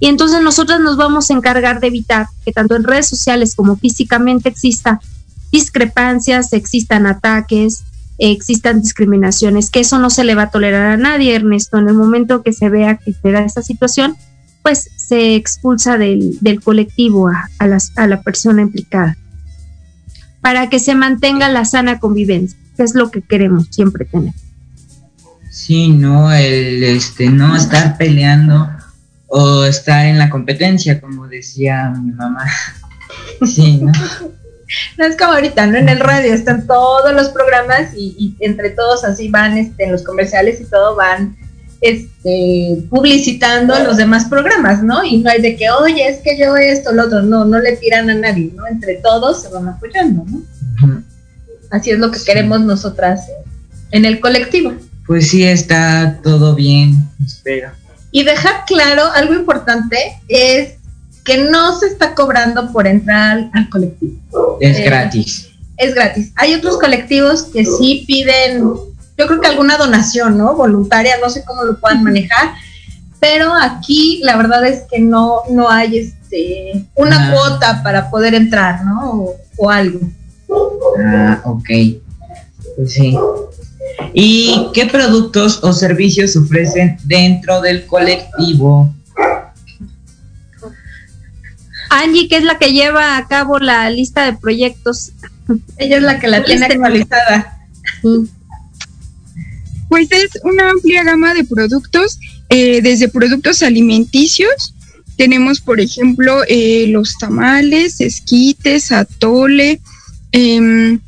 [0.00, 3.76] Y entonces nosotros nos vamos a encargar de evitar que tanto en redes sociales como
[3.76, 5.00] físicamente exista
[5.50, 7.84] discrepancias, existan ataques,
[8.18, 11.78] existan discriminaciones, que eso no se le va a tolerar a nadie, Ernesto.
[11.78, 14.16] En el momento que se vea que se da esa situación,
[14.62, 19.16] pues se expulsa del, del colectivo a, a, las, a la persona implicada
[20.40, 24.34] para que se mantenga la sana convivencia, que es lo que queremos siempre tener.
[25.50, 28.70] Sí, no, el este no estar peleando
[29.26, 32.44] o estar en la competencia, como decía mi mamá.
[33.44, 33.92] Sí, ¿no?
[34.98, 35.78] No es como ahorita, ¿no?
[35.78, 39.92] En el radio están todos los programas y, y entre todos así van este, en
[39.92, 41.36] los comerciales y todo van
[41.80, 45.04] este, publicitando los demás programas, ¿no?
[45.04, 47.76] Y no hay de que, oye, es que yo esto, lo otro, no, no le
[47.76, 48.66] tiran a nadie, ¿no?
[48.66, 51.02] Entre todos se van apoyando, ¿no?
[51.70, 53.26] Así es lo que queremos nosotras
[53.90, 54.72] en el colectivo.
[55.06, 57.70] Pues sí, está todo bien, espero.
[58.10, 59.96] Y dejar claro, algo importante
[60.28, 60.74] es
[61.24, 64.58] que no se está cobrando por entrar al colectivo.
[64.60, 65.50] Es eh, gratis.
[65.76, 66.32] Es gratis.
[66.36, 68.62] Hay otros colectivos que sí piden
[69.18, 70.54] yo creo que alguna donación, ¿no?
[70.54, 72.54] Voluntaria, no sé cómo lo puedan manejar,
[73.18, 78.84] pero aquí la verdad es que no, no hay este una cuota para poder entrar,
[78.84, 79.32] ¿no?
[79.56, 79.98] O, algo.
[81.04, 81.68] Ah, ok.
[82.76, 83.18] Pues sí.
[84.14, 88.94] ¿Y qué productos o servicios ofrecen dentro del colectivo?
[91.90, 95.10] Angie, que es la que lleva a cabo la lista de proyectos.
[95.76, 97.58] Ella es la que la tiene actualizada.
[98.02, 98.30] Sí.
[99.88, 102.18] Pues es una amplia gama de productos,
[102.50, 104.74] eh, desde productos alimenticios,
[105.18, 109.80] tenemos por ejemplo eh, los tamales, esquites, atole,
[110.32, 111.00] em,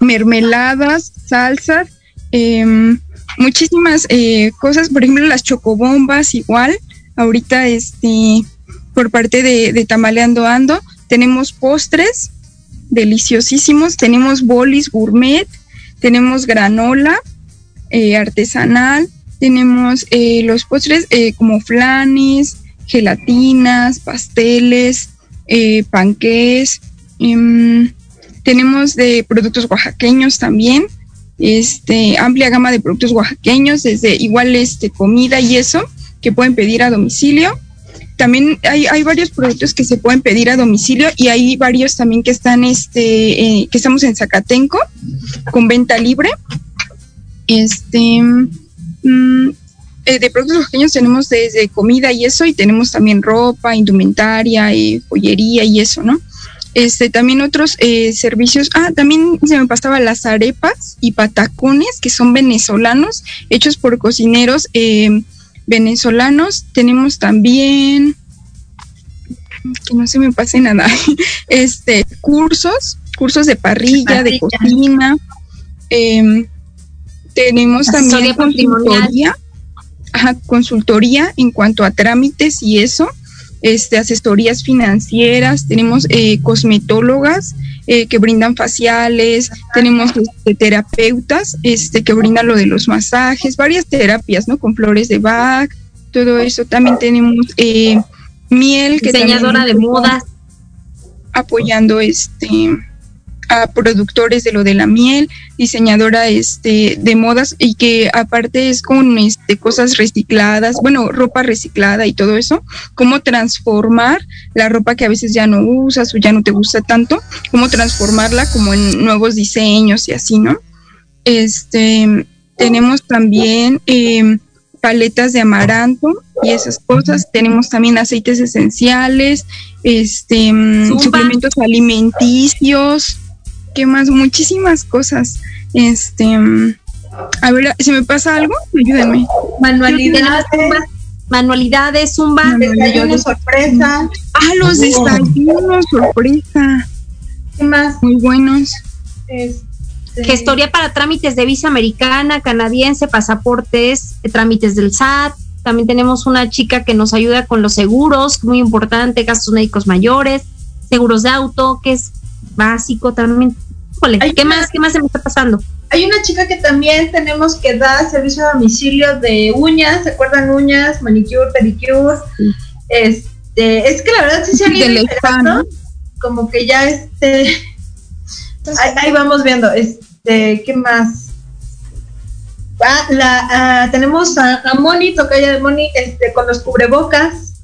[0.00, 1.88] mermeladas, salsas,
[2.32, 2.98] em,
[3.38, 6.76] muchísimas eh, cosas, por ejemplo las chocobombas igual,
[7.14, 8.42] ahorita este
[8.92, 12.32] por parte de, de Tamaleando Ando, tenemos postres
[12.90, 15.46] deliciosísimos, tenemos bolis gourmet,
[16.00, 17.18] tenemos granola,
[17.92, 19.06] eh, artesanal,
[19.38, 25.10] tenemos eh, los postres eh, como flanes, gelatinas, pasteles,
[25.90, 26.80] panqués,
[27.18, 27.92] em,
[28.42, 30.86] tenemos de productos oaxaqueños también,
[31.38, 35.82] este, amplia gama de productos oaxaqueños, desde igual este, comida y eso,
[36.22, 37.58] que pueden pedir a domicilio.
[38.16, 42.22] También hay, hay varios productos que se pueden pedir a domicilio y hay varios también
[42.22, 44.78] que están, este, que estamos en Zacatenco
[45.50, 46.30] con venta libre.
[47.60, 49.50] Este, mm,
[50.06, 55.02] eh, de productos pequeños tenemos desde comida y eso, y tenemos también ropa, indumentaria, eh,
[55.08, 56.18] joyería y eso, ¿no?
[56.74, 62.08] Este, también otros eh, servicios, ah, también se me pasaba las arepas y patacones, que
[62.08, 64.68] son venezolanos, hechos por cocineros
[65.66, 66.64] venezolanos.
[66.72, 68.16] Tenemos también,
[69.84, 70.88] que no se me pase nada,
[71.48, 75.18] este, cursos, cursos de parrilla, de cocina,
[75.90, 76.48] eh,
[77.34, 79.36] tenemos también consultoría,
[80.46, 83.08] consultoría en cuanto a trámites y eso.
[83.62, 87.54] este, asesorías financieras, tenemos eh, cosmetólogas
[87.86, 93.86] eh, que brindan faciales, tenemos este, terapeutas este, que brindan lo de los masajes, varias
[93.86, 94.58] terapias, ¿no?
[94.58, 95.70] Con flores de Bach,
[96.10, 96.64] todo eso.
[96.64, 98.00] También tenemos eh,
[98.50, 100.24] miel que diseñadora de modas
[101.32, 102.76] apoyando este
[103.52, 105.28] a productores de lo de la miel,
[105.58, 112.06] diseñadora este de modas y que aparte es con este cosas recicladas, bueno, ropa reciclada
[112.06, 116.32] y todo eso, cómo transformar la ropa que a veces ya no usas o ya
[116.32, 120.56] no te gusta tanto, cómo transformarla como en nuevos diseños y así, ¿no?
[121.24, 122.26] Este
[122.56, 124.38] tenemos también em,
[124.80, 126.08] paletas de amaranto
[126.42, 127.28] y esas cosas.
[127.32, 129.46] Tenemos también aceites esenciales,
[129.82, 130.52] este,
[131.00, 133.18] suplementos alimenticios,
[133.74, 134.08] ¿qué más?
[134.08, 135.40] Muchísimas cosas.
[135.74, 136.74] Este, mm,
[137.42, 139.26] a ver, si me pasa algo, ayúdenme.
[139.60, 140.44] Manualidades,
[141.28, 142.56] manualidades, zumba.
[142.58, 144.08] Desayunos sorpresa.
[144.34, 146.88] Ah, los desayunos sorpresa.
[147.56, 148.02] ¿Qué más?
[148.02, 148.72] Muy buenos.
[149.28, 155.34] Este, Gestoría para trámites de visa americana, canadiense, pasaportes, eh, trámites del SAT.
[155.62, 160.42] También tenemos una chica que nos ayuda con los seguros, muy importante, gastos médicos mayores,
[160.88, 162.12] seguros de auto, que es
[162.54, 163.56] básico también.
[163.96, 164.70] Híjole, ¿qué más?
[164.70, 165.58] ¿Qué más se me está pasando?
[165.90, 170.50] Hay una chica que también tenemos que dar servicio a domicilio de uñas, ¿se acuerdan
[170.50, 172.18] uñas, manicure, pedicure?
[172.88, 175.66] Este, es que la verdad sí se ha ido
[176.18, 177.62] como que ya este
[178.80, 181.28] ahí, ahí vamos viendo, este, ¿qué más?
[182.80, 187.54] Ah, la, ah, tenemos a, a Moni, tocaya de Moni, este, con los cubrebocas.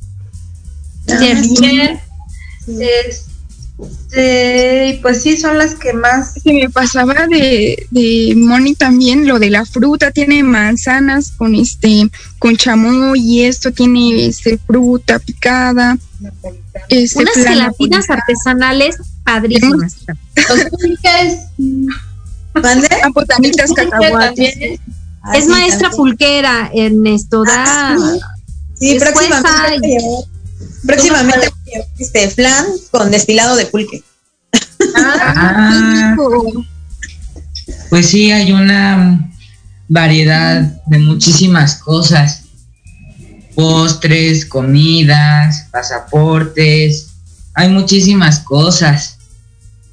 [1.19, 1.39] Bien.
[1.39, 2.01] Este,
[5.03, 6.35] pues sí, son las que más.
[6.35, 12.11] Se me pasaba de, de Moni también lo de la fruta, tiene manzanas con este,
[12.39, 15.97] con chamoy y esto tiene este fruta picada.
[16.89, 19.97] Este, Unas gelatinas artesanales padrísimas.
[20.49, 21.39] Los pulques.
[22.55, 22.89] ¿Mande?
[23.05, 24.81] Ah, botanitas cacahuates.
[25.35, 27.45] Es maestra pulquera, Ernesto.
[27.45, 27.97] Da
[28.81, 31.51] Sí, próximamente, a próximamente a
[31.99, 34.03] este flan con destilado de pulque.
[34.95, 36.15] Ah,
[37.91, 39.31] pues sí, hay una
[39.89, 42.43] variedad de muchísimas cosas.
[43.55, 47.09] Postres, comidas, pasaportes.
[47.55, 49.19] Hay muchísimas cosas.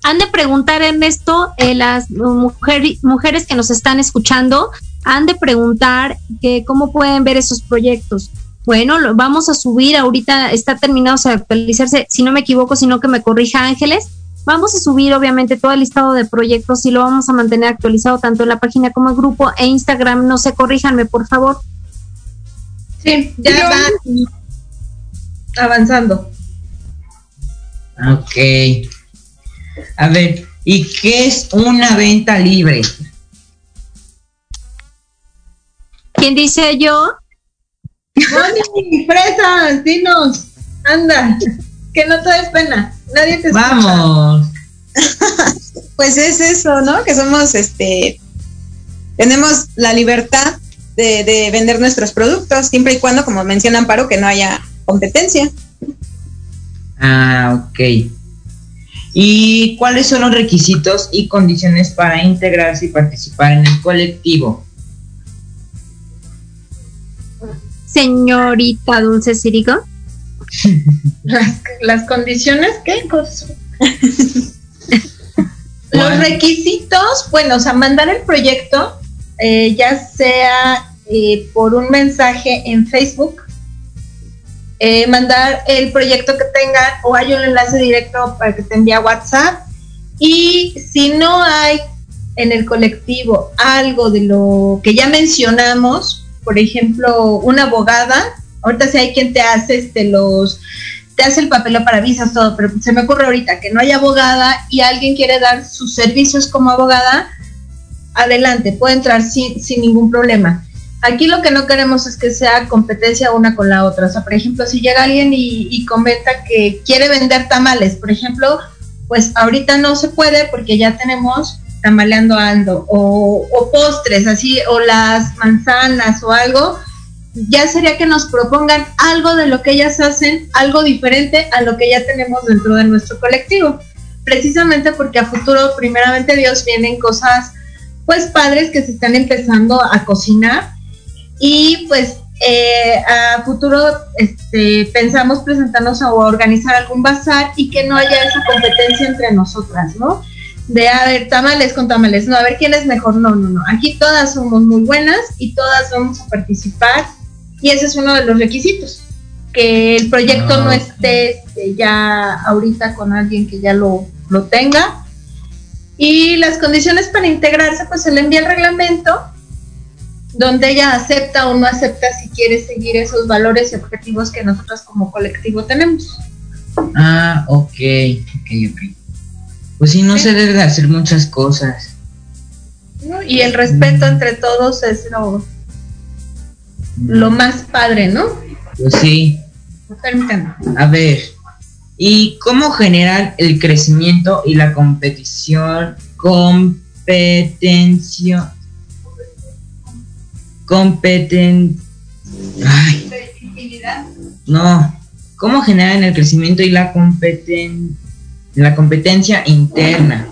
[0.03, 4.69] Han de preguntar, Ernesto, eh, las mujer- mujeres que nos están escuchando,
[5.03, 8.29] han de preguntar que cómo pueden ver esos proyectos.
[8.65, 12.99] Bueno, lo vamos a subir, ahorita está terminado de actualizarse, si no me equivoco, sino
[12.99, 14.07] que me corrija Ángeles.
[14.45, 18.19] Vamos a subir obviamente todo el listado de proyectos y lo vamos a mantener actualizado
[18.19, 20.27] tanto en la página como el grupo e Instagram.
[20.27, 21.59] No se corríjanme, por favor.
[23.03, 23.77] Sí, ya va
[25.63, 26.31] avanzando.
[27.97, 28.35] Ok.
[29.97, 32.81] A ver, ¿y qué es una venta libre?
[36.13, 37.13] ¿Quién dice yo?
[38.15, 40.45] Moni, fresa, dinos,
[40.85, 41.37] anda,
[41.93, 43.69] que no te des pena, nadie te escucha.
[43.69, 44.47] Vamos.
[45.95, 47.03] Pues es eso, ¿no?
[47.03, 48.19] Que somos, este,
[49.17, 50.57] tenemos la libertad
[50.95, 55.49] de, de vender nuestros productos, siempre y cuando, como menciona Amparo, que no haya competencia.
[56.99, 57.79] Ah, ok.
[59.13, 64.65] ¿Y cuáles son los requisitos y condiciones para integrarse y participar en el colectivo?
[67.95, 69.87] Señorita Dulce Cirico.
[71.23, 73.47] Las, las condiciones, ¿qué cosa?
[75.91, 78.99] Los requisitos, bueno, o sea, mandar el proyecto,
[79.39, 83.43] eh, ya sea eh, por un mensaje en Facebook,
[84.79, 88.91] eh, mandar el proyecto que tengan o hay un enlace directo para que te envíe
[88.91, 89.61] a WhatsApp.
[90.19, 91.79] Y si no hay
[92.35, 98.23] en el colectivo algo de lo que ya mencionamos, por ejemplo, una abogada,
[98.61, 100.61] ahorita si hay quien te hace este los
[101.15, 103.91] te hace el papeleo para visas, todo, pero se me ocurre ahorita que no hay
[103.91, 107.29] abogada y alguien quiere dar sus servicios como abogada,
[108.13, 110.65] adelante, puede entrar sin, sin ningún problema.
[111.01, 114.07] Aquí lo que no queremos es que sea competencia una con la otra.
[114.07, 118.11] O sea, por ejemplo, si llega alguien y, y comenta que quiere vender tamales, por
[118.11, 118.59] ejemplo,
[119.07, 125.37] pues ahorita no se puede porque ya tenemos tamaleando ando o, postres así o las
[125.37, 126.79] manzanas o algo
[127.35, 131.77] ya sería que nos propongan algo de lo que ellas hacen, algo diferente a lo
[131.77, 133.77] que ya tenemos dentro de nuestro colectivo.
[134.23, 137.51] Precisamente porque a futuro, primeramente Dios, vienen cosas
[138.05, 140.71] pues padres que se están empezando a cocinar
[141.39, 142.17] y pues
[142.47, 143.77] eh, a futuro
[144.17, 149.95] este, pensamos presentarnos o organizar algún bazar y que no haya esa competencia entre nosotras,
[149.97, 150.23] ¿no?
[150.67, 153.61] De, a ver, tamales con tamales, no, a ver quién es mejor, no, no, no.
[153.67, 157.05] Aquí todas somos muy buenas y todas vamos a participar
[157.61, 159.01] y ese es uno de los requisitos,
[159.53, 164.43] que el proyecto no Ah, esté este, ya ahorita con alguien que ya lo, lo
[164.45, 165.03] tenga.
[165.97, 169.21] Y las condiciones para integrarse, pues se le envía el reglamento
[170.33, 174.81] donde ella acepta o no acepta si quiere seguir esos valores y objetivos que nosotros
[174.81, 176.17] como colectivo tenemos.
[176.95, 179.04] Ah, ok, ok, ok.
[179.77, 181.95] Pues sí, no se debe de hacer muchas cosas.
[183.03, 183.21] ¿no?
[183.21, 185.43] Y el respeto entre todos es lo,
[187.05, 188.27] lo más padre, ¿no?
[188.77, 189.41] Pues sí.
[190.01, 190.55] Permítanme.
[190.77, 191.19] A ver,
[191.97, 198.53] ¿y cómo generar el crecimiento y la competición, competencia,
[200.65, 201.77] competen,
[202.65, 203.11] ay,
[204.47, 204.99] no,
[205.35, 207.97] cómo generar el crecimiento y la competen,
[208.55, 210.27] la competencia interna?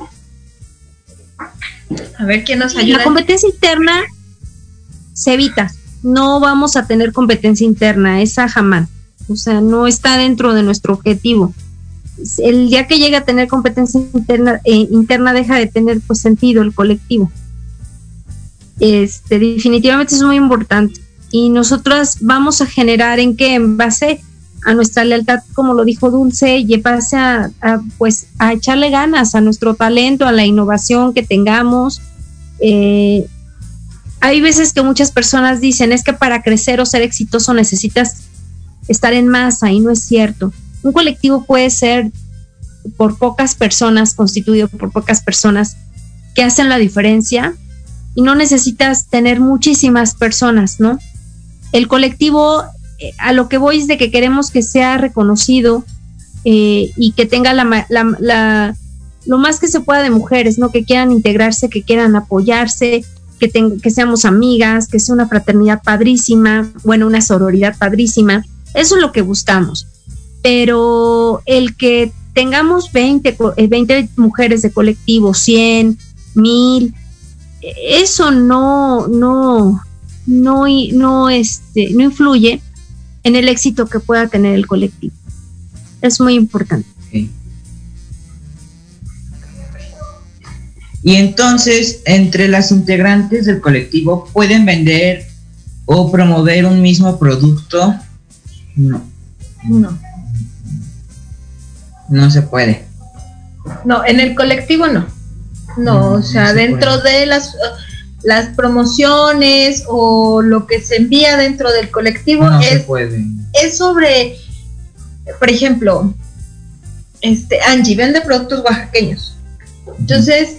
[2.17, 2.99] A ver quién nos ayuda.
[2.99, 4.01] La competencia interna
[5.13, 5.71] se evita.
[6.01, 8.89] No vamos a tener competencia interna, esa jamás.
[9.27, 11.53] O sea, no está dentro de nuestro objetivo.
[12.39, 16.61] El día que llegue a tener competencia interna, eh, interna deja de tener pues sentido
[16.61, 17.31] el colectivo.
[18.79, 20.99] Este, definitivamente es muy importante.
[21.31, 24.21] Y nosotras vamos a generar en qué, en base
[24.65, 29.41] a nuestra lealtad, como lo dijo Dulce, y a, a, pues a echarle ganas a
[29.41, 32.01] nuestro talento, a la innovación que tengamos.
[32.59, 33.27] Eh,
[34.21, 38.23] hay veces que muchas personas dicen es que para crecer o ser exitoso necesitas
[38.87, 40.53] estar en masa y no es cierto.
[40.81, 42.11] Un colectivo puede ser
[42.97, 45.77] por pocas personas, constituido por pocas personas
[46.35, 47.53] que hacen la diferencia
[48.15, 50.99] y no necesitas tener muchísimas personas, ¿no?
[51.71, 52.63] El colectivo,
[53.17, 55.83] a lo que voy es de que queremos que sea reconocido
[56.45, 58.75] eh, y que tenga la, la, la,
[59.25, 60.71] lo más que se pueda de mujeres, ¿no?
[60.71, 63.05] Que quieran integrarse, que quieran apoyarse,
[63.39, 68.45] que, ten, que seamos amigas, que sea una fraternidad padrísima, bueno, una sororidad padrísima.
[68.73, 69.87] Eso es lo que buscamos.
[70.41, 73.37] Pero el que tengamos 20,
[73.69, 75.97] 20 mujeres de colectivo, 100,
[76.35, 76.93] 1000,
[77.61, 79.81] eso no, no,
[80.25, 82.61] no, no, este, no influye
[83.23, 85.15] en el éxito que pueda tener el colectivo.
[86.01, 86.87] Es muy importante.
[87.07, 87.31] Okay.
[91.03, 95.27] Y entonces, entre las integrantes del colectivo, ¿pueden vender
[95.85, 97.95] o promover un mismo producto?
[98.75, 99.03] No.
[99.65, 99.99] No.
[102.09, 102.85] No se puede.
[103.83, 105.05] No, en el colectivo no.
[105.77, 107.19] No, no o sea, no dentro puede.
[107.19, 107.55] de las,
[108.23, 113.23] las promociones o lo que se envía dentro del colectivo no es, puede.
[113.53, 114.37] es sobre,
[115.39, 116.13] por ejemplo,
[117.21, 119.35] este Angie vende productos oaxaqueños.
[119.99, 120.57] Entonces,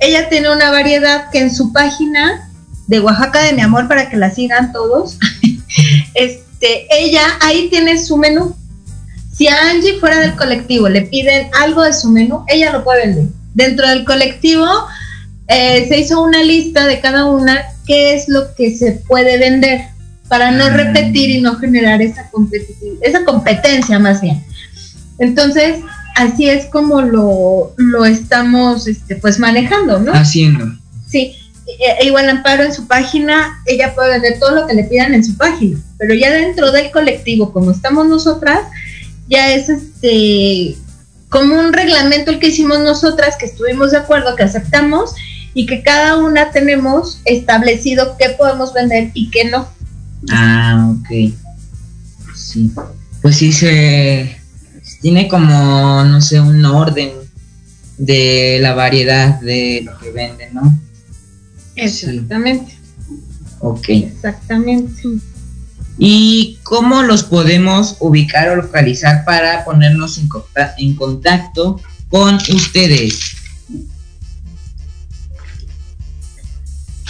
[0.00, 2.50] ella tiene una variedad que en su página
[2.86, 5.18] de Oaxaca de mi amor para que la sigan todos,
[6.14, 8.54] este, ella ahí tiene su menú.
[9.32, 13.06] Si a Angie fuera del colectivo le piden algo de su menú, ella lo puede
[13.06, 13.26] vender.
[13.54, 14.66] Dentro del colectivo
[15.48, 19.82] eh, se hizo una lista de cada una qué es lo que se puede vender
[20.28, 22.28] para no repetir y no generar esa,
[23.00, 24.42] esa competencia más bien.
[25.18, 25.80] Entonces,
[26.16, 30.12] así es como lo, lo estamos este, pues manejando, ¿no?
[30.12, 30.66] Haciendo.
[31.08, 31.36] Sí,
[31.66, 35.24] e, igual Amparo en su página, ella puede vender todo lo que le pidan en
[35.24, 38.60] su página, pero ya dentro del colectivo, como estamos nosotras,
[39.28, 40.76] ya es este
[41.28, 45.14] como un reglamento el que hicimos nosotras, que estuvimos de acuerdo, que aceptamos
[45.56, 49.66] y que cada una tenemos establecido qué podemos vender y qué no.
[50.30, 51.32] Ah, ok.
[52.34, 52.70] Sí.
[53.22, 54.36] Pues sí se
[55.00, 57.10] tiene como, no sé, un orden
[57.96, 60.78] de la variedad de lo que venden, ¿no?
[61.74, 62.72] Exactamente.
[63.08, 63.14] Sí.
[63.60, 63.88] Ok.
[63.88, 65.04] Exactamente.
[65.96, 71.80] ¿Y cómo los podemos ubicar o localizar para ponernos en, contacto, en contacto
[72.10, 73.35] con ustedes?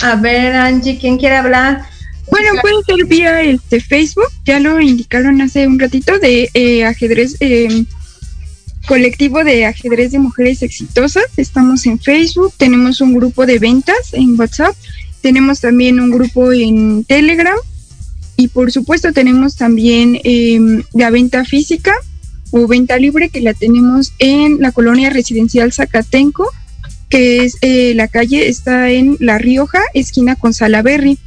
[0.02, 1.82] A ver, Angie, ¿quién quiere hablar?
[2.30, 7.36] Bueno, puede ser vía este Facebook, ya lo indicaron hace un ratito, de eh, ajedrez,
[7.40, 7.84] eh,
[8.86, 11.24] colectivo de ajedrez de mujeres exitosas.
[11.36, 14.74] Estamos en Facebook, tenemos un grupo de ventas en WhatsApp,
[15.20, 17.56] tenemos también un grupo en Telegram
[18.36, 20.60] y por supuesto tenemos también eh,
[20.92, 21.94] la venta física
[22.50, 26.50] o venta libre que la tenemos en la colonia residencial Zacatenco,
[27.08, 31.18] que es eh, la calle está en La Rioja, esquina con Salaberry.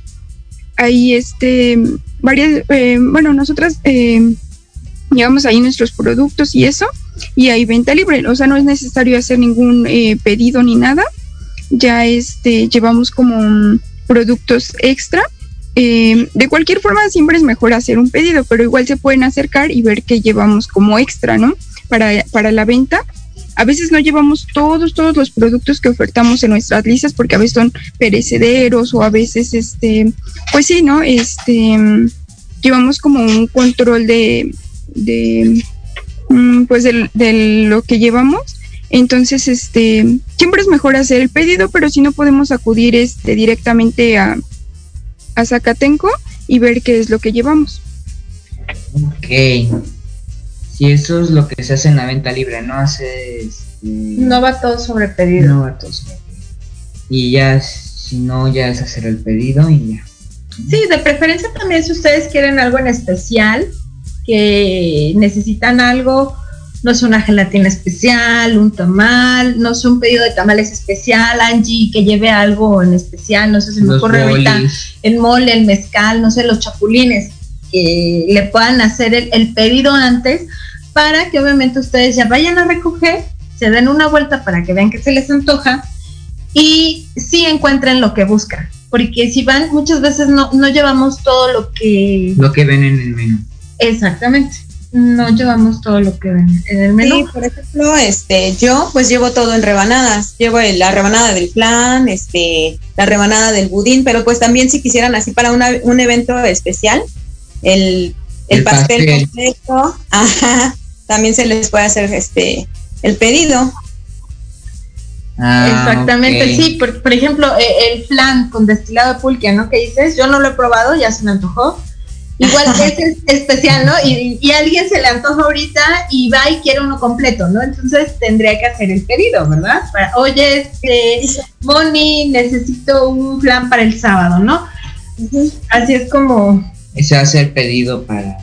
[0.77, 1.77] ahí este,
[2.21, 4.33] varias, eh, bueno, nosotras eh,
[5.11, 6.87] llevamos ahí nuestros productos y eso,
[7.35, 11.03] y hay venta libre, o sea, no es necesario hacer ningún eh, pedido ni nada,
[11.69, 15.21] ya este, llevamos como productos extra.
[15.75, 19.81] de cualquier forma, siempre es mejor hacer un pedido, pero igual se pueden acercar y
[19.81, 21.55] ver qué llevamos como extra, ¿no?
[21.87, 23.05] Para, para la venta
[23.59, 27.39] a veces no llevamos todos, todos los productos que ofertamos en nuestras listas porque a
[27.39, 30.13] veces son perecederos o a veces, este,
[30.53, 31.01] pues sí, ¿no?
[31.01, 31.77] Este,
[32.61, 34.55] llevamos como un control de,
[34.95, 35.61] de
[36.29, 38.55] mm, pues de, lo que llevamos.
[38.91, 40.05] Entonces, este,
[40.37, 44.37] siempre es mejor hacer el pedido, pero si no podemos acudir este, directamente a,
[45.35, 46.09] a Zacatenco
[46.47, 47.81] y ver qué es lo que llevamos.
[49.17, 49.89] Ok
[50.79, 53.41] si eso es lo que se hace en la venta libre, no hace...
[53.41, 55.53] Este, no va todo sobre pedido.
[55.53, 56.47] No va todo sobre pedido.
[57.09, 60.05] Y ya, si no, ya es hacer el pedido y ya.
[60.69, 63.67] Sí, de preferencia también si ustedes quieren algo en especial,
[64.25, 66.37] que necesitan algo,
[66.83, 71.91] no es una gelatina especial, un tamal, no es un pedido de tamales especial, Angie,
[71.91, 74.61] que lleve algo en especial, no sé si me ocurre ahorita
[75.03, 77.31] el mole, el mezcal, no sé, los chapulines,
[77.69, 80.47] que le puedan hacer el pedido antes
[80.93, 83.25] para que obviamente ustedes ya vayan a recoger,
[83.57, 85.83] se den una vuelta para que vean que se les antoja
[86.53, 88.69] y sí encuentren lo que buscan.
[88.89, 92.33] Porque si van, muchas veces no, no llevamos todo lo que...
[92.37, 93.39] Lo que ven en el menú.
[93.77, 94.57] Exactamente.
[94.91, 97.17] No llevamos todo lo que ven en el menú.
[97.17, 100.35] Sí, por ejemplo, este, yo pues llevo todo en rebanadas.
[100.39, 105.13] Llevo la rebanada del flan, este, la rebanada del budín, pero pues también si quisieran
[105.13, 107.03] así para un evento especial,
[107.61, 108.15] el,
[108.47, 110.75] el, pastel, pastel, completo, ajá,
[111.09, 112.67] también se les puede hacer este
[113.01, 113.73] el pedido.
[115.39, 119.69] Ah, Exactamente, sí, por, por, ejemplo, e, el flan con destilado de pulque, ¿no?
[119.69, 121.81] Que dices, yo no lo he probado, ya se me antojó.
[122.37, 123.93] Igual es especial, ¿no?
[124.03, 125.81] Y, y, a alguien se le antoja ahorita
[126.11, 127.63] y va y quiere uno completo, ¿no?
[127.63, 129.81] Entonces tendría que hacer el pedido, ¿verdad?
[129.91, 131.21] Para, Oye, este,
[131.61, 134.67] Moni, necesito un flan para el sábado, ¿no?
[135.69, 136.71] Así es como...
[137.01, 138.37] Se hace el pedido para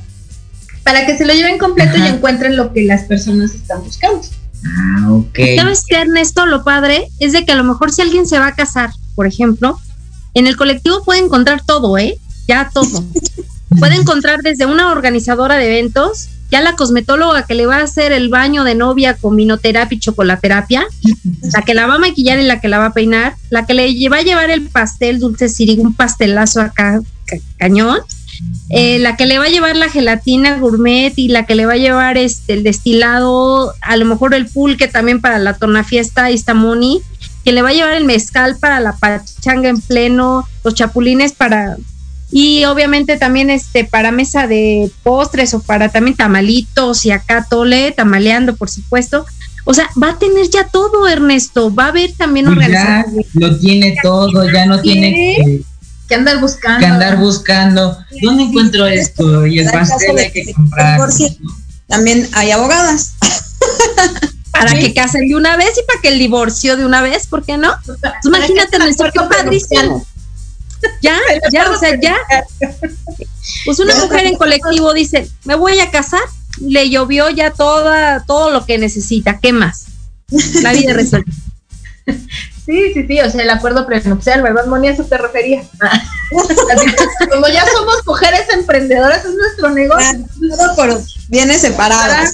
[0.86, 4.22] para que se lo lleven completo y encuentren lo que las personas están buscando.
[4.64, 5.38] Ah, ok.
[5.56, 6.46] ¿Sabes qué, Ernesto?
[6.46, 9.26] Lo padre es de que a lo mejor si alguien se va a casar, por
[9.26, 9.80] ejemplo,
[10.34, 12.16] en el colectivo puede encontrar todo, ¿eh?
[12.46, 13.04] Ya todo.
[13.80, 18.12] puede encontrar desde una organizadora de eventos, ya la cosmetóloga que le va a hacer
[18.12, 20.86] el baño de novia con vinoterapia y chocolaterapia,
[21.52, 23.74] la que la va a maquillar y la que la va a peinar, la que
[23.74, 27.00] le va a llevar el pastel dulce sirig, un pastelazo acá
[27.58, 27.98] cañón,
[28.70, 31.74] eh, la que le va a llevar la gelatina gourmet y la que le va
[31.74, 37.00] a llevar este el destilado, a lo mejor el pulque también para la tornafiesta Istamoni,
[37.44, 41.76] que le va a llevar el mezcal para la pachanga en pleno, los chapulines para
[42.30, 47.92] y obviamente también este para mesa de postres o para también tamalitos y acá tole,
[47.92, 49.24] tamaleando por supuesto.
[49.64, 51.74] O sea, va a tener ya todo, Ernesto.
[51.74, 53.24] Va a haber también pues organización.
[53.34, 55.62] lo tiene todo, ya no tiene que
[56.14, 56.80] andar buscando.
[56.80, 57.98] Que andar buscando.
[58.22, 59.46] ¿Dónde encuentro esto?
[59.46, 61.00] Y el pastel hay que comprar.
[61.88, 63.14] También hay abogadas.
[64.58, 67.44] para que casen de una vez y para que el divorcio de una vez, ¿por
[67.44, 67.74] qué no?
[67.84, 70.06] Pues imagínate, nuestro padrísimo.
[71.02, 71.18] Ya,
[71.52, 72.16] ya, o sea, ya.
[73.64, 76.20] Pues una mujer en colectivo dice, me voy a casar,
[76.60, 79.86] le llovió ya toda, todo lo que necesita, ¿qué más?
[80.62, 81.30] La vida resuelta.
[82.66, 84.88] Sí, sí, sí, o sea, el acuerdo prenupcial, ¿verdad, Moni?
[84.88, 85.62] eso te refería.
[87.30, 90.26] como ya somos mujeres emprendedoras, es nuestro negocio.
[90.50, 92.30] todo por bienes separados.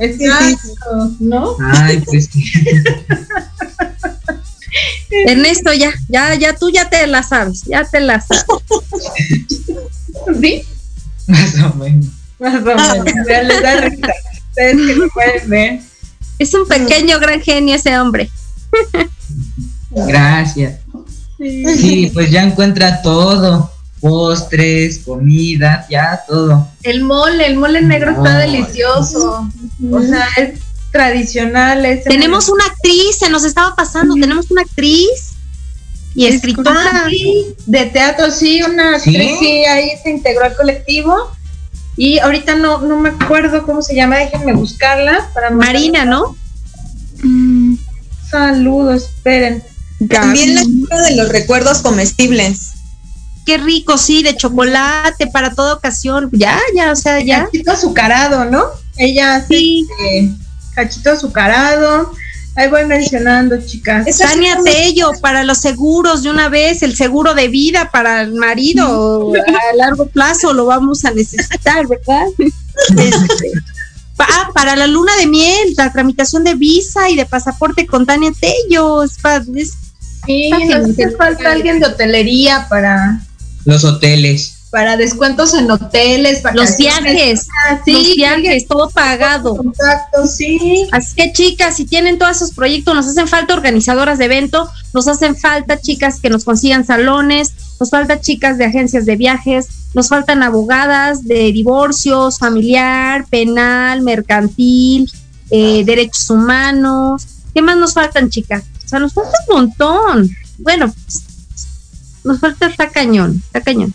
[0.00, 1.54] Exacto, ¿no?
[1.60, 2.30] Ay, pues
[5.26, 8.44] Ernesto, ya, ya, ya tú ya te la sabes, ya te la sabes.
[10.40, 10.64] ¿Sí?
[11.26, 12.06] Más o menos.
[12.38, 13.26] Más o menos.
[13.26, 14.14] les da risa.
[14.48, 15.80] Ustedes que lo pueden ver.
[16.38, 18.30] Es un pequeño gran genio ese hombre.
[20.06, 20.80] Gracias.
[21.38, 22.10] Sí.
[22.12, 23.72] pues ya encuentra todo.
[24.00, 26.68] Postres, comida, ya todo.
[26.84, 29.48] El mole, el mole negro está delicioso.
[29.90, 30.60] O sea, es
[30.92, 32.00] tradicional.
[32.04, 35.34] tenemos una actriz, se nos estaba pasando, tenemos una actriz
[36.14, 37.04] y escritora.
[37.66, 39.64] de teatro, sí, una actriz, ¿Sí?
[39.66, 41.30] ahí se integró al colectivo.
[41.96, 45.28] Y ahorita no, no me acuerdo cómo se llama, déjenme buscarla.
[45.34, 46.36] Para Marina, ¿no?
[47.24, 47.74] Mm.
[48.30, 49.64] Saludos, esperen.
[50.08, 52.72] También la de los recuerdos comestibles.
[53.44, 56.28] Qué rico, sí, de chocolate para toda ocasión.
[56.32, 57.44] Ya, ya, o sea, ya.
[57.46, 58.64] Cachito azucarado, ¿no?
[58.96, 59.86] Ella sí.
[59.98, 60.30] Este,
[60.74, 62.12] cachito azucarado.
[62.56, 64.04] Ahí voy mencionando, chicas.
[64.18, 69.32] Tania Tello, para los seguros de una vez, el seguro de vida para el marido
[69.32, 72.26] a largo plazo lo vamos a necesitar, ¿verdad?
[72.38, 73.52] Este,
[74.18, 78.32] ah, para la luna de miel, la tramitación de visa y de pasaporte con Tania
[78.38, 79.04] Tello.
[79.04, 79.18] Es,
[79.54, 79.72] es-
[80.28, 83.20] Sí, nos hace falta alguien de hotelería para,
[83.64, 84.54] Los hoteles.
[84.70, 87.02] para descuentos en hoteles, Los vacaciones.
[87.14, 89.56] viajes, Ah, sí, los viajes, todo pagado.
[89.56, 90.86] Contacto, sí.
[90.92, 95.08] Así que chicas, si tienen todos esos proyectos, nos hacen falta organizadoras de evento, nos
[95.08, 100.08] hacen falta chicas que nos consigan salones, nos falta chicas de agencias de viajes, nos
[100.08, 105.10] faltan abogadas de divorcios, familiar, penal, mercantil,
[105.50, 107.26] eh, derechos humanos.
[107.54, 108.64] ¿Qué más nos faltan, chicas?
[108.88, 110.30] O sea, nos falta un montón.
[110.56, 110.90] Bueno,
[112.24, 113.92] nos falta, está cañón, está cañón.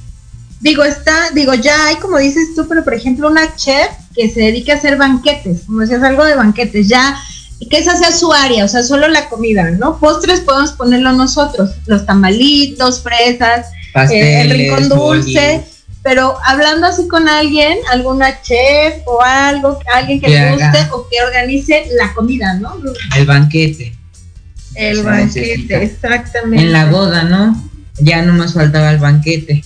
[0.59, 4.41] Digo, está, digo, ya hay como dices tú, pero por ejemplo, una chef que se
[4.41, 7.17] dedica a hacer banquetes, como decías, algo de banquetes, ya,
[7.57, 9.97] y que esa sea su área, o sea, solo la comida, ¿no?
[9.97, 13.65] Postres podemos ponerlo nosotros, los tamalitos, fresas,
[14.11, 15.83] eh, el rincón dulce, bolis.
[16.03, 20.51] pero hablando así con alguien, alguna chef o algo, alguien que le haga.
[20.69, 22.77] guste o que organice la comida, ¿no?
[23.17, 24.02] El banquete.
[24.75, 25.81] El Se banquete, necesita.
[25.81, 26.63] exactamente.
[26.65, 27.69] En la boda, ¿no?
[27.99, 29.63] Ya no más faltaba el banquete.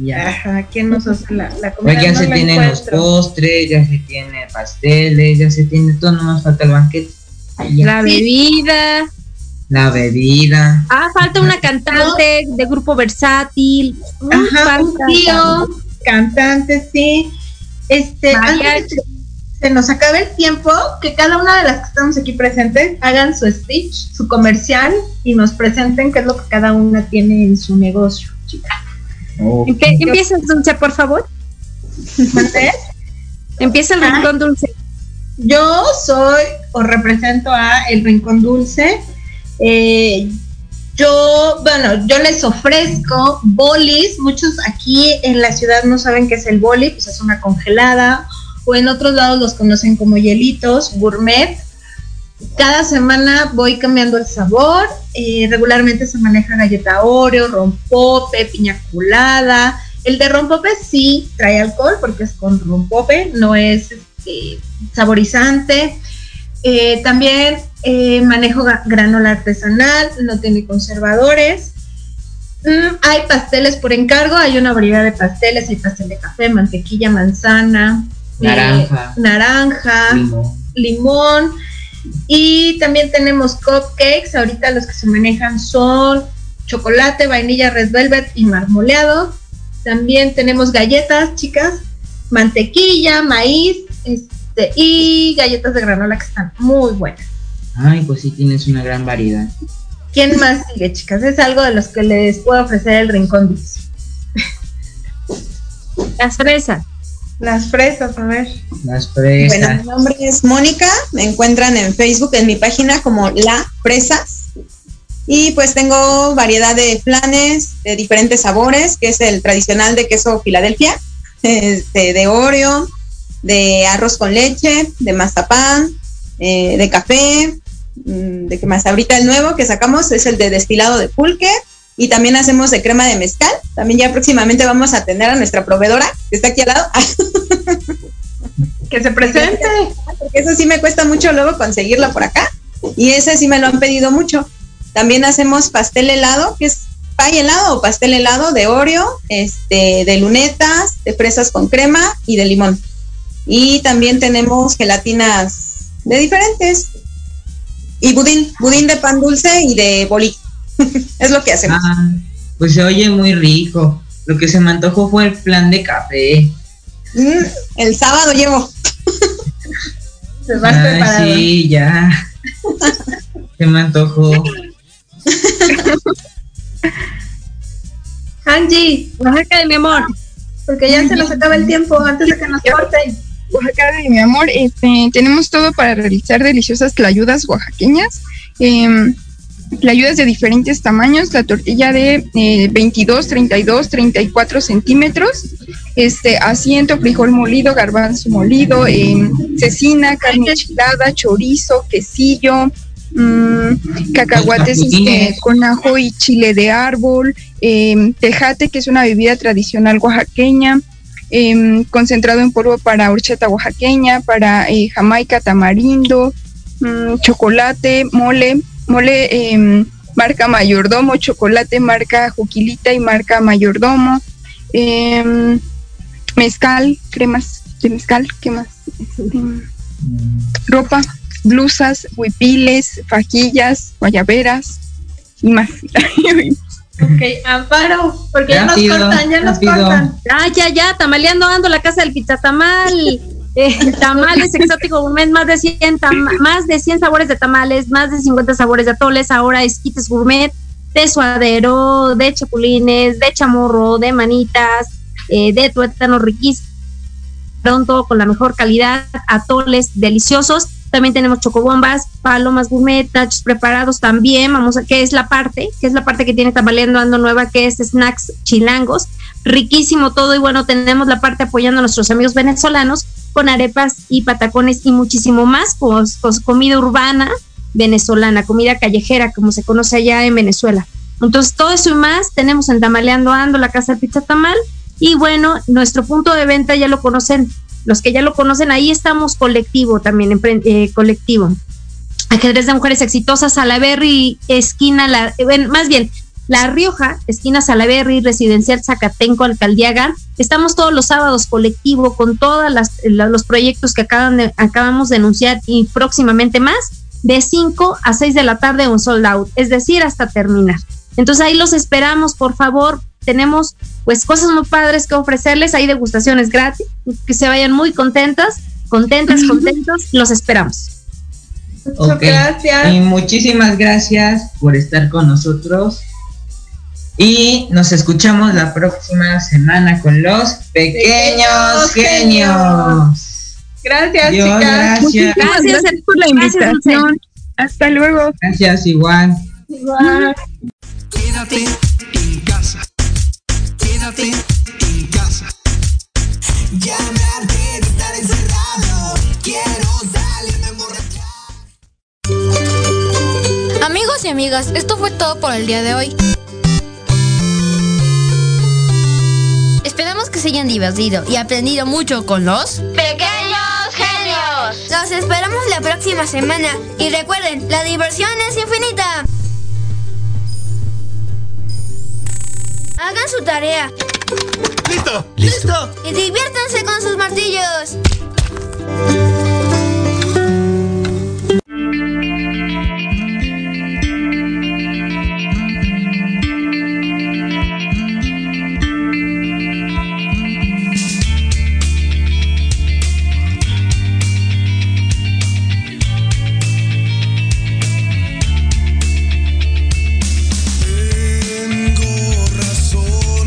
[0.00, 0.28] Ya.
[0.28, 1.94] Ajá, ¿quién nos hace la, la comida?
[1.94, 5.92] Pues ya No se la tienen los postres, ya se tiene pasteles, ya se tiene
[5.94, 7.10] todo, no más falta el banquete.
[7.70, 7.86] Ya.
[7.86, 9.04] La bebida.
[9.68, 10.84] La bebida.
[10.88, 13.96] Ah, falta una cantante de grupo versátil.
[14.30, 15.68] Ajá, un tío,
[16.04, 17.30] cantante, sí.
[17.88, 18.96] Este, Mariachi.
[19.64, 23.34] Se nos acabe el tiempo, que cada una de las que estamos aquí presentes hagan
[23.34, 24.92] su speech, su comercial
[25.22, 28.76] y nos presenten qué es lo que cada una tiene en su negocio, chicas.
[29.40, 31.26] Oh, Empieza Dulce, por favor.
[33.58, 34.16] Empieza el Ah.
[34.16, 34.74] rincón Dulce.
[35.38, 36.42] Yo soy
[36.72, 39.00] o represento a El Rincón Dulce.
[39.60, 40.30] Eh,
[40.94, 44.18] yo, bueno, yo les ofrezco bolis.
[44.20, 48.28] Muchos aquí en la ciudad no saben qué es el boli, pues es una congelada.
[48.64, 51.58] O en otros lados los conocen como hielitos, gourmet.
[52.56, 54.86] Cada semana voy cambiando el sabor.
[55.14, 59.80] eh, regularmente se maneja galleta Oreo, rompope, piña colada.
[60.02, 64.58] El de rompope sí trae alcohol porque es con rompope, no es este,
[64.92, 65.98] saborizante.
[66.62, 71.72] Eh, también eh, manejo granola artesanal, no tiene conservadores.
[72.64, 77.10] Mm, hay pasteles por encargo, hay una variedad de pasteles, hay pastel de café, mantequilla,
[77.10, 79.14] manzana, eh, Naranja.
[79.16, 80.52] naranja, limón.
[80.74, 81.52] limón.
[82.26, 84.34] Y también tenemos cupcakes.
[84.34, 86.24] Ahorita los que se manejan son
[86.66, 89.34] chocolate, vainilla, red velvet y marmoleado.
[89.84, 91.80] También tenemos galletas, chicas,
[92.30, 97.26] mantequilla, maíz este, y galletas de granola que están muy buenas.
[97.76, 99.48] Ay, pues sí tienes una gran variedad.
[100.12, 101.22] ¿Quién más sigue, chicas?
[101.22, 103.80] Es algo de los que les puedo ofrecer el rincón dulce.
[106.18, 106.84] Las fresas.
[107.40, 108.48] Las fresas, a ver.
[108.84, 109.82] Las Bueno, fresas.
[109.82, 114.44] mi nombre es Mónica, me encuentran en Facebook en mi página como La Fresas.
[115.26, 120.40] Y pues tengo variedad de flanes de diferentes sabores, que es el tradicional de queso
[120.42, 120.98] Filadelfia,
[121.42, 122.88] este, de Oreo,
[123.42, 125.90] de arroz con leche, de mazapán,
[126.38, 127.58] eh, de café,
[127.96, 131.50] mm, de que más ahorita el nuevo que sacamos es el de destilado de pulque
[131.96, 133.52] y también hacemos de crema de mezcal.
[133.74, 136.88] También ya próximamente vamos a tener a nuestra proveedora que está aquí al lado.
[138.90, 139.64] Que se presente.
[140.18, 142.48] Porque eso sí me cuesta mucho luego conseguirlo por acá.
[142.96, 144.48] Y ese sí me lo han pedido mucho.
[144.92, 146.82] También hacemos pastel helado, que es
[147.16, 152.36] pay helado o pastel helado de Oreo, este, de lunetas, de fresas con crema y
[152.36, 152.80] de limón.
[153.46, 156.88] Y también tenemos gelatinas de diferentes.
[158.00, 160.43] Y budín, budín de pan dulce y de bolillo.
[161.18, 161.78] es lo que hacemos.
[161.82, 162.12] Ah,
[162.58, 164.02] pues se oye muy rico.
[164.26, 166.50] Lo que se me antojó fue el plan de café.
[167.14, 167.44] Mm,
[167.76, 168.70] el sábado llevo.
[170.46, 171.24] Se va Ay, preparado.
[171.34, 172.10] sí, ya.
[173.58, 174.32] Se me antojó.
[178.44, 180.02] Angie, Oaxaca de mi amor.
[180.66, 183.16] porque ya se nos acaba el tiempo antes de que nos corten.
[183.52, 188.20] Oaxaca de mi amor, este, tenemos todo para realizar deliciosas tlayudas oaxaqueñas.
[188.58, 189.14] em,
[189.80, 195.54] tlayudas de diferentes tamaños, la tortilla de eh, 22, 32, 34 centímetros,
[195.96, 202.70] este, asiento, frijol molido, garbanzo molido, em, cecina, carne enchilada, chorizo, quesillo,
[203.14, 209.36] mm, cacahuates este, con ajo y chile de árbol, em, tejate, que es una bebida
[209.36, 210.80] tradicional oaxaqueña,
[211.30, 216.32] em, concentrado en polvo para horchata oaxaqueña, para eh, jamaica, tamarindo,
[216.80, 224.20] mm, chocolate, mole, mole em, marca mayordomo, chocolate marca juquilita y marca mayordomo,
[224.72, 225.60] em,
[226.36, 228.68] mezcal, cremas de mezcal, ¿qué más?
[230.66, 231.00] Ropa,
[231.44, 234.80] blusas, huipiles, fajillas, guayaberas
[235.42, 235.70] y más.
[237.02, 240.16] Ok, Amparo, porque ya nos cortan, ya nos cortan.
[240.30, 243.20] Ah, ya, ya, tamaleando ando la casa del pizzatamal.
[243.56, 248.10] Eh, tamales exótico gourmet, más de 100 tama- más de 100 sabores de tamales, más
[248.10, 250.52] de 50 sabores de atoles, ahora esquites gourmet,
[250.92, 254.88] de suadero, de chapulines, de chamorro, de manitas,
[255.28, 256.68] eh, de tuétano riquísimo,
[257.86, 260.66] todo con la mejor calidad, atoles deliciosos.
[260.90, 264.52] También tenemos chocobombas, palomas gourmet, nachos preparados también.
[264.52, 267.50] Vamos a, que es la parte, que es la parte que tiene Tamaleando Ando Nueva,
[267.50, 269.08] que es snacks chilangos.
[269.44, 274.22] Riquísimo todo y bueno, tenemos la parte apoyando a nuestros amigos venezolanos con arepas y
[274.22, 277.30] patacones y muchísimo más, pues, comida urbana
[277.74, 280.86] venezolana, comida callejera, como se conoce allá en Venezuela.
[281.20, 284.56] Entonces, todo eso y más tenemos en Tamaleando Ando, la Casa de Pizza Tamal.
[285.00, 287.50] Y bueno, nuestro punto de venta ya lo conocen.
[287.84, 291.52] Los que ya lo conocen, ahí estamos colectivo también, eh, colectivo.
[292.30, 296.10] Ajedrez de mujeres exitosas, Salaberry, esquina, la, eh, más bien,
[296.46, 300.14] La Rioja, esquina Salaberry, residencial Zacatenco, Alcaldiaga.
[300.36, 302.70] Estamos todos los sábados colectivo con todos
[303.04, 308.34] los proyectos que acaban de, acabamos de anunciar y próximamente más, de 5 a 6
[308.34, 310.76] de la tarde un sold out, es decir, hasta terminar.
[311.16, 313.00] Entonces ahí los esperamos, por favor.
[313.24, 316.86] Tenemos pues cosas muy padres que ofrecerles, hay degustaciones gratis,
[317.26, 318.56] que se vayan muy contentas,
[318.88, 320.90] contentas, contentos, los esperamos.
[321.96, 322.20] Ok.
[322.20, 322.92] gracias.
[322.92, 326.00] Y muchísimas gracias por estar con nosotros.
[327.16, 333.56] Y nos escuchamos la próxima semana con los pequeños, Pequeños genios.
[333.84, 334.60] Gracias, Adiós, chicas.
[334.60, 335.02] gracias.
[335.02, 337.20] Muchísimas Gracias, gracias por la gracias, invitación.
[337.56, 338.32] Hasta luego.
[338.40, 339.36] Gracias, igual.
[339.68, 340.34] Igual.
[341.10, 341.64] Quédate
[342.14, 342.80] en casa.
[343.78, 344.32] Quédate
[344.80, 345.46] en casa.
[346.80, 349.14] Ya me harté de estar encerrado.
[349.42, 351.22] Quiero salirme emborrachar.
[353.84, 356.16] Amigos y amigas, esto fue todo por el día de hoy.
[360.44, 364.90] se hayan divertido y aprendido mucho con los pequeños genios.
[364.90, 366.68] Los esperamos la próxima semana
[366.98, 369.24] y recuerden, la diversión es infinita.
[372.98, 373.90] Hagan su tarea.
[374.90, 375.26] ¡Listo!
[375.36, 375.94] ¡Listo!
[376.10, 377.96] Y diviértanse con sus martillos.